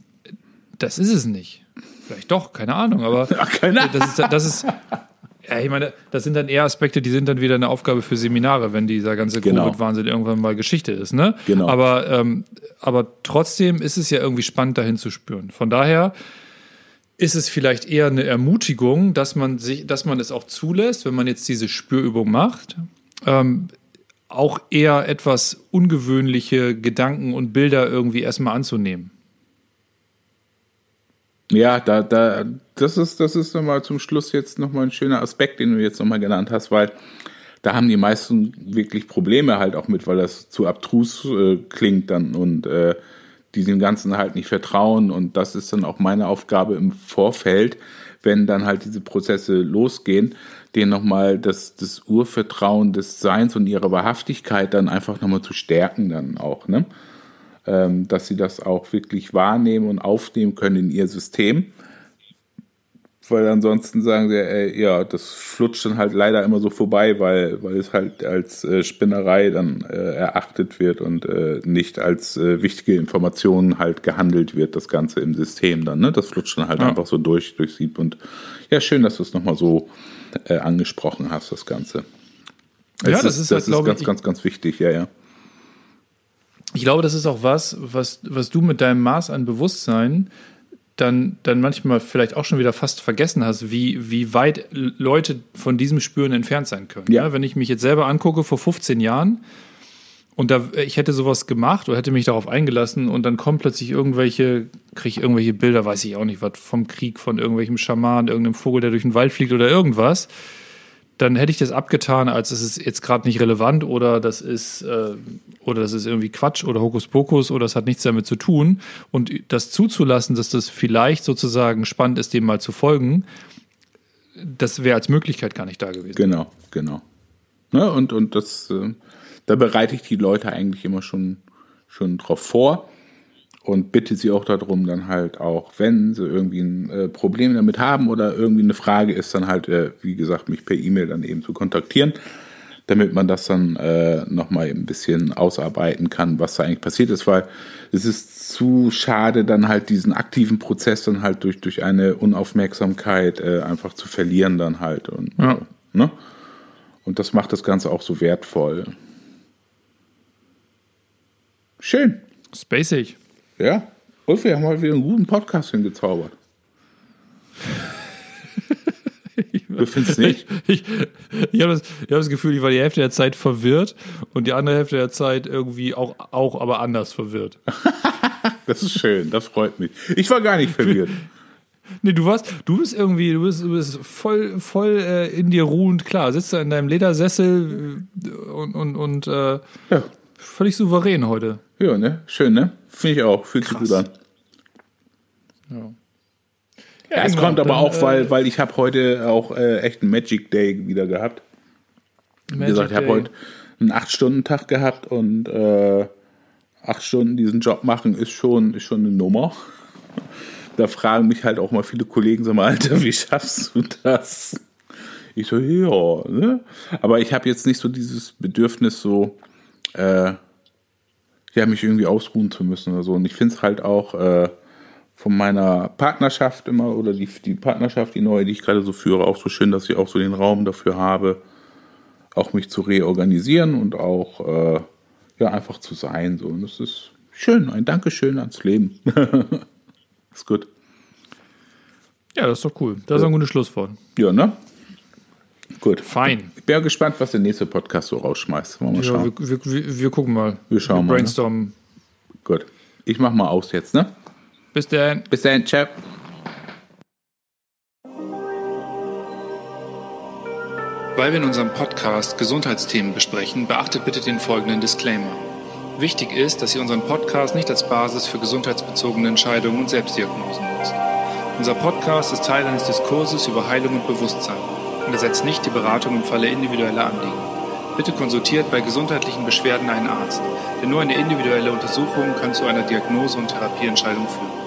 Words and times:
das 0.79 0.99
ist 0.99 1.13
es 1.13 1.25
nicht. 1.27 1.65
Vielleicht 2.07 2.31
doch, 2.31 2.53
keine 2.53 2.75
Ahnung, 2.75 3.03
aber 3.05 3.29
Ach, 3.39 3.51
keine 3.51 3.81
Ahnung. 3.83 3.93
das 3.99 4.09
ist, 4.09 4.19
das 4.19 4.45
ist 4.47 4.67
ja, 5.49 5.59
ich 5.59 5.71
meine, 5.71 5.93
das 6.13 6.23
sind 6.25 6.35
dann 6.35 6.49
eher 6.49 6.65
Aspekte, 6.65 7.03
die 7.03 7.11
sind 7.11 7.27
dann 7.29 7.41
wieder 7.41 7.55
eine 7.57 7.69
Aufgabe 7.69 8.03
für 8.03 8.17
Seminare, 8.17 8.73
wenn 8.73 8.87
dieser 8.87 9.17
ganze 9.17 9.41
Genau. 9.41 9.65
Covid-Wahnsinn 9.65 10.07
irgendwann 10.07 10.41
mal 10.41 10.55
Geschichte 10.55 10.93
ist, 10.93 11.13
ne? 11.13 11.35
Genau. 11.47 11.69
Aber, 11.69 12.09
ähm, 12.09 12.45
aber 12.81 13.09
trotzdem 13.25 13.83
ist 13.83 13.97
es 13.97 14.11
ja 14.11 14.21
irgendwie 14.21 14.43
spannend, 14.43 14.79
dahin 14.79 14.97
zu 14.97 15.11
spüren. 15.11 15.51
Von 15.51 15.69
daher 15.71 16.13
ist 17.17 17.35
es 17.35 17.49
vielleicht 17.49 17.87
eher 17.87 18.07
eine 18.07 18.23
Ermutigung, 18.25 19.13
dass 19.13 19.35
man 19.35 19.59
sich, 19.59 19.87
dass 19.87 20.05
man 20.05 20.21
es 20.21 20.31
auch 20.31 20.45
zulässt, 20.45 21.05
wenn 21.05 21.15
man 21.15 21.27
jetzt 21.27 21.49
diese 21.49 21.69
Spürübung 21.69 22.31
macht, 22.31 22.77
ähm, 23.27 23.69
auch 24.31 24.61
eher 24.71 25.09
etwas 25.09 25.65
ungewöhnliche 25.71 26.79
Gedanken 26.79 27.35
und 27.35 27.53
Bilder 27.53 27.89
irgendwie 27.89 28.23
erstmal 28.23 28.55
anzunehmen. 28.55 29.11
Ja, 31.51 31.81
da, 31.81 32.03
da, 32.03 32.45
das 32.77 32.97
ist, 32.97 33.19
das 33.19 33.35
ist 33.35 33.55
nochmal 33.55 33.83
zum 33.83 33.99
Schluss 33.99 34.31
jetzt 34.33 34.59
nochmal 34.59 34.85
ein 34.85 34.93
schöner 34.93 35.21
Aspekt, 35.21 35.59
den 35.59 35.75
du 35.75 35.83
jetzt 35.83 35.99
nochmal 35.99 36.21
genannt 36.21 36.51
hast, 36.53 36.71
weil 36.71 36.93
da 37.63 37.75
haben 37.75 37.89
die 37.89 37.97
meisten 37.97 38.55
wirklich 38.57 39.09
Probleme 39.09 39.59
halt 39.59 39.75
auch 39.75 39.89
mit, 39.89 40.07
weil 40.07 40.17
das 40.17 40.49
zu 40.49 40.67
abstrus 40.67 41.25
äh, 41.25 41.57
klingt 41.69 42.11
dann 42.11 42.35
und 42.35 42.67
äh, 42.67 42.95
die 43.55 43.65
dem 43.65 43.81
Ganzen 43.81 44.17
halt 44.17 44.37
nicht 44.37 44.47
vertrauen 44.47 45.11
und 45.11 45.37
das 45.37 45.57
ist 45.57 45.73
dann 45.73 45.85
auch 45.85 45.99
meine 45.99 46.29
Aufgabe 46.29 46.77
im 46.77 46.93
Vorfeld, 46.93 47.77
wenn 48.23 48.47
dann 48.47 48.67
halt 48.67 48.85
diese 48.85 49.01
Prozesse 49.01 49.55
losgehen, 49.55 50.35
denen 50.75 50.91
nochmal 50.91 51.39
das, 51.39 51.75
das 51.75 52.03
Urvertrauen 52.07 52.93
des 52.93 53.21
Seins 53.21 53.57
und 53.57 53.67
ihrer 53.67 53.91
Wahrhaftigkeit 53.91 54.75
dann 54.75 54.89
einfach 54.89 55.21
nochmal 55.21 55.43
zu 55.43 55.53
stärken 55.53 56.09
dann 56.09 56.39
auch, 56.39 56.69
ne? 56.69 56.85
ähm, 57.67 58.09
dass 58.09 58.27
sie 58.27 58.37
das 58.37 58.61
auch 58.61 58.93
wirklich 58.93 59.35
wahrnehmen 59.35 59.89
und 59.89 59.99
aufnehmen 59.99 60.55
können 60.55 60.77
in 60.77 60.91
ihr 60.91 61.09
System. 61.09 61.73
Weil 63.29 63.47
ansonsten 63.49 64.03
sagen 64.03 64.29
sie, 64.31 64.37
äh, 64.37 64.81
ja, 64.81 65.05
das 65.05 65.31
flutscht 65.35 65.85
dann 65.85 65.99
halt 65.99 66.15
leider 66.15 66.43
immer 66.43 66.59
so 66.59 66.71
vorbei, 66.71 67.21
weil, 67.21 67.63
weil 67.63 67.77
es 67.77 67.93
halt 67.93 68.25
als 68.25 68.65
äh, 68.65 68.83
Spinnerei 68.83 69.51
dann 69.51 69.83
äh, 69.89 70.15
erachtet 70.15 70.81
wird 70.81 71.01
und 71.01 71.27
äh, 71.27 71.61
nicht 71.65 71.99
als 71.99 72.37
äh, 72.39 72.63
wichtige 72.63 72.95
Information 72.97 73.79
halt 73.79 74.03
gehandelt 74.03 74.57
wird, 74.57 74.75
das 74.75 74.89
Ganze 74.89 75.21
im 75.21 75.35
System 75.35 75.85
dann. 75.85 76.01
Ne? 76.01 76.13
Das 76.13 76.29
flutscht 76.29 76.57
dann 76.59 76.69
halt 76.69 76.81
Ja. 76.81 76.89
einfach 76.89 77.07
so 77.07 77.19
durch, 77.19 77.57
durch 77.57 77.75
Sieb. 77.75 77.99
Und 77.99 78.17
ja, 78.71 78.81
schön, 78.81 79.03
dass 79.03 79.19
du 79.19 79.23
es 79.23 79.35
nochmal 79.35 79.57
so 79.57 79.89
äh, 80.47 80.57
angesprochen 80.57 81.31
hast, 81.31 81.53
das 81.53 81.67
Ganze. 81.67 82.05
Ja, 83.05 83.11
Es 83.11 83.23
das 83.23 83.39
ist 83.39 83.51
halt, 83.51 83.59
das 83.59 83.69
ist 83.69 83.73
glaube 83.73 83.87
ganz, 83.87 84.01
ich- 84.01 84.07
ganz, 84.07 84.23
ganz 84.23 84.45
wichtig, 84.45 84.79
ja, 84.79 84.91
ja. 84.91 85.09
Ich 86.73 86.83
glaube, 86.83 87.03
das 87.03 87.15
ist 87.15 87.27
auch 87.27 87.43
was, 87.43 87.77
was, 87.81 88.21
was 88.23 88.49
du 88.49 88.61
mit 88.61 88.81
deinem 88.81 89.01
Maß 89.03 89.31
an 89.31 89.45
Bewusstsein 89.45 90.31
dann, 91.01 91.39
dann 91.43 91.61
manchmal 91.61 92.01
vielleicht 92.01 92.37
auch 92.37 92.45
schon 92.45 92.59
wieder 92.59 92.73
fast 92.73 93.01
vergessen 93.01 93.45
hast, 93.45 93.71
wie, 93.71 94.11
wie 94.11 94.35
weit 94.35 94.67
Leute 94.71 95.41
von 95.55 95.79
diesem 95.79 96.01
Spüren 96.01 96.33
entfernt 96.33 96.67
sein 96.69 96.89
können. 96.89 97.07
Ja. 97.11 97.25
Ja, 97.25 97.33
wenn 97.33 97.43
ich 97.43 97.57
mich 97.57 97.69
jetzt 97.69 97.83
selber 97.83 98.07
angucke, 98.07 98.45
vor 98.45 98.59
15 98.59 99.01
Jahren, 99.01 99.45
und 100.37 100.51
da, 100.51 100.71
ich 100.75 100.97
hätte 100.97 101.13
sowas 101.13 101.47
gemacht 101.47 101.89
oder 101.89 101.99
hätte 101.99 102.13
mich 102.13 102.25
darauf 102.25 102.49
eingelassen 102.49 103.09
und 103.09 103.25
dann 103.25 103.37
kommen 103.37 103.59
plötzlich 103.59 103.91
irgendwelche, 103.91 104.69
kriege 104.95 105.09
ich 105.09 105.21
irgendwelche 105.21 105.53
Bilder, 105.53 105.85
weiß 105.85 106.03
ich 106.07 106.17
auch 106.17 106.25
nicht, 106.25 106.41
was 106.41 106.53
vom 106.55 106.87
Krieg, 106.87 107.21
von 107.21 107.39
irgendwelchem 107.39 107.77
Schaman, 107.77 108.29
irgendeinem 108.29 108.55
Vogel, 108.55 108.81
der 108.81 108.91
durch 108.91 109.03
den 109.03 109.13
Wald 109.13 109.33
fliegt 109.33 109.53
oder 109.53 109.69
irgendwas. 109.69 110.29
Dann 111.21 111.37
hätte 111.37 111.51
ich 111.51 111.59
das 111.59 111.71
abgetan, 111.71 112.31
als 112.31 112.51
es 112.51 112.63
ist 112.63 112.83
jetzt 112.83 113.03
gerade 113.03 113.29
nicht 113.29 113.41
relevant 113.41 113.85
oder 113.85 114.21
das 114.21 114.41
ist 114.41 114.81
äh, 114.81 115.11
oder 115.61 115.83
das 115.83 115.93
ist 115.93 116.07
irgendwie 116.07 116.31
Quatsch 116.31 116.65
oder 116.65 116.81
Hokuspokus 116.81 117.51
oder 117.51 117.67
es 117.67 117.77
hat 117.77 117.85
nichts 117.85 118.05
damit 118.05 118.25
zu 118.25 118.37
tun. 118.37 118.81
Und 119.11 119.31
das 119.49 119.71
zuzulassen, 119.71 120.35
dass 120.35 120.49
das 120.49 120.71
vielleicht 120.71 121.25
sozusagen 121.25 121.85
spannend 121.85 122.19
ist, 122.19 122.33
dem 122.33 122.45
mal 122.45 122.59
zu 122.59 122.73
folgen, 122.73 123.25
das 124.35 124.83
wäre 124.83 124.95
als 124.95 125.11
Möglichkeit 125.11 125.55
gar 125.55 125.67
nicht 125.67 125.83
da 125.83 125.91
gewesen. 125.91 126.17
Genau, 126.17 126.51
genau. 126.71 127.03
Ne, 127.71 127.93
und, 127.93 128.15
und 128.15 128.35
das, 128.35 128.71
äh, 128.71 128.95
da 129.45 129.57
bereite 129.57 129.95
ich 129.95 130.03
die 130.03 130.17
Leute 130.17 130.51
eigentlich 130.51 130.87
immer 130.87 131.03
schon, 131.03 131.37
schon 131.87 132.17
drauf 132.17 132.41
vor 132.41 132.89
und 133.63 133.93
bitte 133.93 134.17
sie 134.17 134.31
auch 134.31 134.45
darum, 134.45 134.87
dann 134.87 135.07
halt 135.07 135.39
auch, 135.41 135.73
wenn 135.77 136.15
sie 136.15 136.25
irgendwie 136.25 136.61
ein 136.61 136.91
äh, 136.91 137.09
Problem 137.09 137.55
damit 137.55 137.79
haben 137.79 138.09
oder 138.09 138.35
irgendwie 138.35 138.63
eine 138.63 138.75
Frage 138.75 139.13
ist, 139.13 139.35
dann 139.35 139.47
halt, 139.47 139.69
äh, 139.69 139.93
wie 140.01 140.17
gesagt, 140.17 140.49
mich 140.49 140.65
per 140.65 140.77
E-Mail 140.77 141.09
dann 141.09 141.23
eben 141.23 141.43
zu 141.43 141.53
kontaktieren, 141.53 142.15
damit 142.87 143.13
man 143.13 143.29
das 143.29 143.45
dann 143.45 143.77
äh, 143.77 144.25
nochmal 144.29 144.69
ein 144.69 144.87
bisschen 144.87 145.35
ausarbeiten 145.35 146.09
kann, 146.09 146.39
was 146.39 146.57
da 146.57 146.65
eigentlich 146.65 146.81
passiert 146.81 147.11
ist, 147.11 147.27
weil 147.27 147.45
es 147.93 148.07
ist 148.07 148.49
zu 148.49 148.91
schade, 148.91 149.45
dann 149.45 149.69
halt 149.69 149.91
diesen 149.91 150.15
aktiven 150.15 150.59
Prozess 150.59 151.05
dann 151.05 151.21
halt 151.21 151.45
durch, 151.45 151.61
durch 151.61 151.85
eine 151.85 152.15
Unaufmerksamkeit 152.15 153.41
äh, 153.41 153.61
einfach 153.61 153.93
zu 153.93 154.09
verlieren 154.09 154.57
dann 154.57 154.81
halt 154.81 155.09
und, 155.11 155.33
ja. 155.39 155.59
ne? 155.93 156.11
Und 157.05 157.19
das 157.19 157.33
macht 157.33 157.53
das 157.53 157.63
Ganze 157.63 157.91
auch 157.91 158.03
so 158.03 158.21
wertvoll. 158.21 158.85
Schön. 161.79 162.21
Spacig. 162.55 163.17
Ja. 163.61 163.83
Und 164.25 164.43
wir 164.43 164.57
haben 164.57 164.65
heute 164.65 164.83
wieder 164.83 164.95
einen 164.95 165.03
guten 165.03 165.27
Podcast 165.27 165.71
hingezaubert. 165.71 166.33
Du 169.69 169.87
findest 169.87 170.19
nicht? 170.19 170.47
Ich, 170.67 170.85
ich 171.53 171.63
habe 171.63 171.73
das, 171.73 171.83
hab 171.83 172.09
das 172.09 172.29
Gefühl, 172.29 172.55
ich 172.55 172.63
war 172.63 172.71
die 172.71 172.79
Hälfte 172.79 173.01
der 173.01 173.11
Zeit 173.11 173.35
verwirrt 173.35 173.97
und 174.35 174.47
die 174.47 174.53
andere 174.53 174.77
Hälfte 174.77 174.97
der 174.97 175.11
Zeit 175.11 175.47
irgendwie 175.47 175.95
auch, 175.95 176.15
auch 176.33 176.61
aber 176.61 176.81
anders 176.81 177.13
verwirrt. 177.13 177.59
das 178.67 178.83
ist 178.83 178.99
schön, 178.99 179.31
das 179.31 179.49
freut 179.49 179.81
mich. 179.81 179.91
Ich 180.17 180.31
war 180.31 180.41
gar 180.41 180.57
nicht 180.57 180.73
verwirrt. 180.73 181.11
Nee, 182.03 182.13
du 182.13 182.25
warst, 182.25 182.55
du 182.67 182.79
bist 182.79 182.95
irgendwie, 182.95 183.33
du 183.33 183.43
bist, 183.43 183.65
du 183.65 183.73
bist 183.73 183.99
voll, 184.05 184.61
voll 184.61 185.01
äh, 185.01 185.27
in 185.27 185.51
dir 185.51 185.65
ruhend 185.65 186.05
klar. 186.05 186.33
Sitzt 186.33 186.53
da 186.53 186.61
in 186.61 186.71
deinem 186.71 186.87
Ledersessel 186.87 188.05
äh, 188.25 188.29
und, 188.29 188.77
und, 188.77 188.95
und 188.95 189.27
äh, 189.27 189.59
ja. 189.91 190.03
Völlig 190.41 190.77
souverän 190.77 191.29
heute. 191.29 191.59
Ja, 191.79 191.97
ne? 191.97 192.23
Schön, 192.27 192.53
ne? 192.53 192.73
Finde 192.89 193.17
ich 193.17 193.23
auch. 193.23 193.45
Fühlt 193.47 193.67
sich 193.67 193.79
gut 193.79 193.93
an. 193.93 194.09
Ja. 195.71 195.95
Ja, 197.11 197.25
es 197.25 197.37
kommt 197.37 197.59
aber 197.59 197.71
dann, 197.71 197.79
auch, 197.79 198.03
weil, 198.03 198.23
äh, 198.23 198.31
weil 198.31 198.47
ich 198.47 198.61
habe 198.61 198.77
heute 198.77 199.27
auch 199.27 199.57
äh, 199.57 199.81
echt 199.81 200.03
einen 200.03 200.11
Magic 200.13 200.51
Day 200.51 200.87
wieder 200.87 201.07
gehabt. 201.07 201.43
Wie 202.53 202.65
gesagt, 202.65 202.93
ich 202.93 202.97
habe 202.97 203.09
heute 203.09 203.31
einen 203.81 203.93
8-Stunden-Tag 203.93 204.69
gehabt 204.69 205.07
und 205.09 205.49
äh, 205.49 206.07
8 206.83 207.03
Stunden 207.03 207.37
diesen 207.37 207.61
Job 207.61 207.85
machen 207.85 208.15
ist 208.15 208.31
schon, 208.31 208.75
ist 208.75 208.85
schon 208.85 209.01
eine 209.01 209.11
Nummer. 209.11 209.53
da 210.77 210.87
fragen 210.87 211.29
mich 211.29 211.45
halt 211.45 211.59
auch 211.59 211.73
mal 211.73 211.83
viele 211.83 212.05
Kollegen, 212.05 212.45
sag 212.45 212.55
mal, 212.55 212.71
Alter, 212.71 213.03
wie 213.03 213.13
schaffst 213.13 213.75
du 213.75 213.83
das? 214.03 214.59
Ich 215.35 215.47
so, 215.47 215.59
ja, 215.59 216.29
ne? 216.31 216.61
Aber 217.01 217.21
ich 217.21 217.33
habe 217.33 217.49
jetzt 217.49 217.67
nicht 217.67 217.79
so 217.79 217.89
dieses 217.89 218.33
Bedürfnis, 218.39 219.01
so, 219.01 219.39
äh, 219.95 220.35
ja, 221.55 221.67
mich 221.67 221.83
irgendwie 221.83 222.07
ausruhen 222.07 222.51
zu 222.51 222.65
müssen 222.65 222.95
oder 222.95 223.03
so. 223.03 223.15
Und 223.15 223.25
ich 223.25 223.35
finde 223.35 223.55
es 223.55 223.63
halt 223.63 223.83
auch 223.83 224.15
äh, 224.15 224.49
von 225.15 225.37
meiner 225.37 225.89
Partnerschaft 225.89 226.69
immer 226.69 226.97
oder 226.97 227.13
die, 227.13 227.27
die 227.27 227.55
Partnerschaft, 227.55 228.15
die 228.15 228.21
neue, 228.21 228.45
die 228.45 228.53
ich 228.53 228.63
gerade 228.63 228.83
so 228.83 228.93
führe, 228.93 229.25
auch 229.25 229.37
so 229.37 229.49
schön, 229.49 229.71
dass 229.71 229.89
ich 229.91 229.97
auch 229.97 230.09
so 230.09 230.19
den 230.19 230.35
Raum 230.35 230.65
dafür 230.65 230.97
habe, 230.97 231.43
auch 232.35 232.53
mich 232.53 232.71
zu 232.71 232.81
reorganisieren 232.81 233.75
und 233.75 233.95
auch 233.95 234.41
äh, 234.47 234.81
ja 235.39 235.49
einfach 235.49 235.79
zu 235.79 235.95
sein. 235.95 236.39
So. 236.39 236.47
Und 236.47 236.63
das 236.63 236.81
ist 236.81 237.11
schön, 237.33 237.69
ein 237.69 237.85
Dankeschön 237.85 238.39
ans 238.39 238.63
Leben. 238.65 238.99
ist 240.33 240.47
gut. 240.47 240.69
Ja, 242.37 242.47
das 242.47 242.59
ist 242.59 242.65
doch 242.65 242.81
cool. 242.81 242.97
Das 243.07 243.21
ist 243.21 243.27
ein 243.27 243.33
gutes 243.33 243.49
Schlusswort. 243.49 243.91
Ja, 244.17 244.33
ne? 244.33 244.53
Gut. 245.81 246.01
Fein. 246.03 246.51
Ich 246.57 246.65
bin 246.65 246.75
ja 246.75 246.81
gespannt, 246.81 247.17
was 247.19 247.31
der 247.31 247.41
nächste 247.41 247.65
Podcast 247.65 248.09
so 248.09 248.19
rausschmeißt. 248.19 248.81
Wollen 248.83 248.97
wir, 248.97 249.03
ja, 249.03 249.09
schauen. 249.09 249.33
Wir, 249.39 249.65
wir, 249.65 249.99
wir, 249.99 250.11
gucken 250.11 250.35
mal. 250.35 250.59
Wir 250.69 250.79
schauen 250.79 250.99
wir 250.99 251.03
mal. 251.05 251.15
Brainstormen. 251.15 251.65
Ne? 251.65 251.73
Gut. 252.45 252.67
Ich 253.07 253.19
mach 253.19 253.33
mal 253.33 253.49
aus 253.49 253.73
jetzt, 253.73 253.95
ne? 253.95 254.13
Bis 254.75 254.87
dann. 254.89 255.25
Bis 255.31 255.43
dann. 255.43 255.65
Ciao. 255.67 255.87
Weil 261.17 261.33
wir 261.33 261.41
in 261.41 261.45
unserem 261.45 261.73
Podcast 261.73 262.39
Gesundheitsthemen 262.39 263.15
besprechen, 263.15 263.67
beachtet 263.67 264.05
bitte 264.05 264.21
den 264.21 264.39
folgenden 264.39 264.81
Disclaimer. 264.81 265.33
Wichtig 265.99 266.33
ist, 266.33 266.63
dass 266.63 266.75
ihr 266.75 266.81
unseren 266.81 267.03
Podcast 267.03 267.55
nicht 267.55 267.69
als 267.69 267.87
Basis 267.89 268.27
für 268.27 268.39
gesundheitsbezogene 268.39 269.29
Entscheidungen 269.29 269.81
und 269.81 269.91
Selbstdiagnosen 269.91 270.65
nutzt. 270.79 270.95
Unser 271.59 271.75
Podcast 271.75 272.33
ist 272.33 272.45
Teil 272.45 272.65
eines 272.65 272.85
Diskurses 272.85 273.47
über 273.49 273.69
Heilung 273.69 274.01
und 274.01 274.07
Bewusstsein 274.07 274.57
ersetzt 275.13 275.45
nicht 275.45 275.65
die 275.65 275.71
Beratung 275.71 276.17
im 276.17 276.25
Falle 276.25 276.49
individueller 276.49 277.07
Anliegen. 277.07 277.33
Bitte 277.97 278.13
konsultiert 278.13 278.71
bei 278.71 278.81
gesundheitlichen 278.81 279.45
Beschwerden 279.45 279.91
einen 279.91 280.09
Arzt, 280.09 280.43
denn 280.81 280.91
nur 280.91 281.03
eine 281.03 281.15
individuelle 281.15 281.73
Untersuchung 281.73 282.35
kann 282.41 282.55
zu 282.55 282.65
einer 282.67 282.83
Diagnose 282.83 283.39
und 283.39 283.49
Therapieentscheidung 283.49 284.27
führen. 284.29 284.60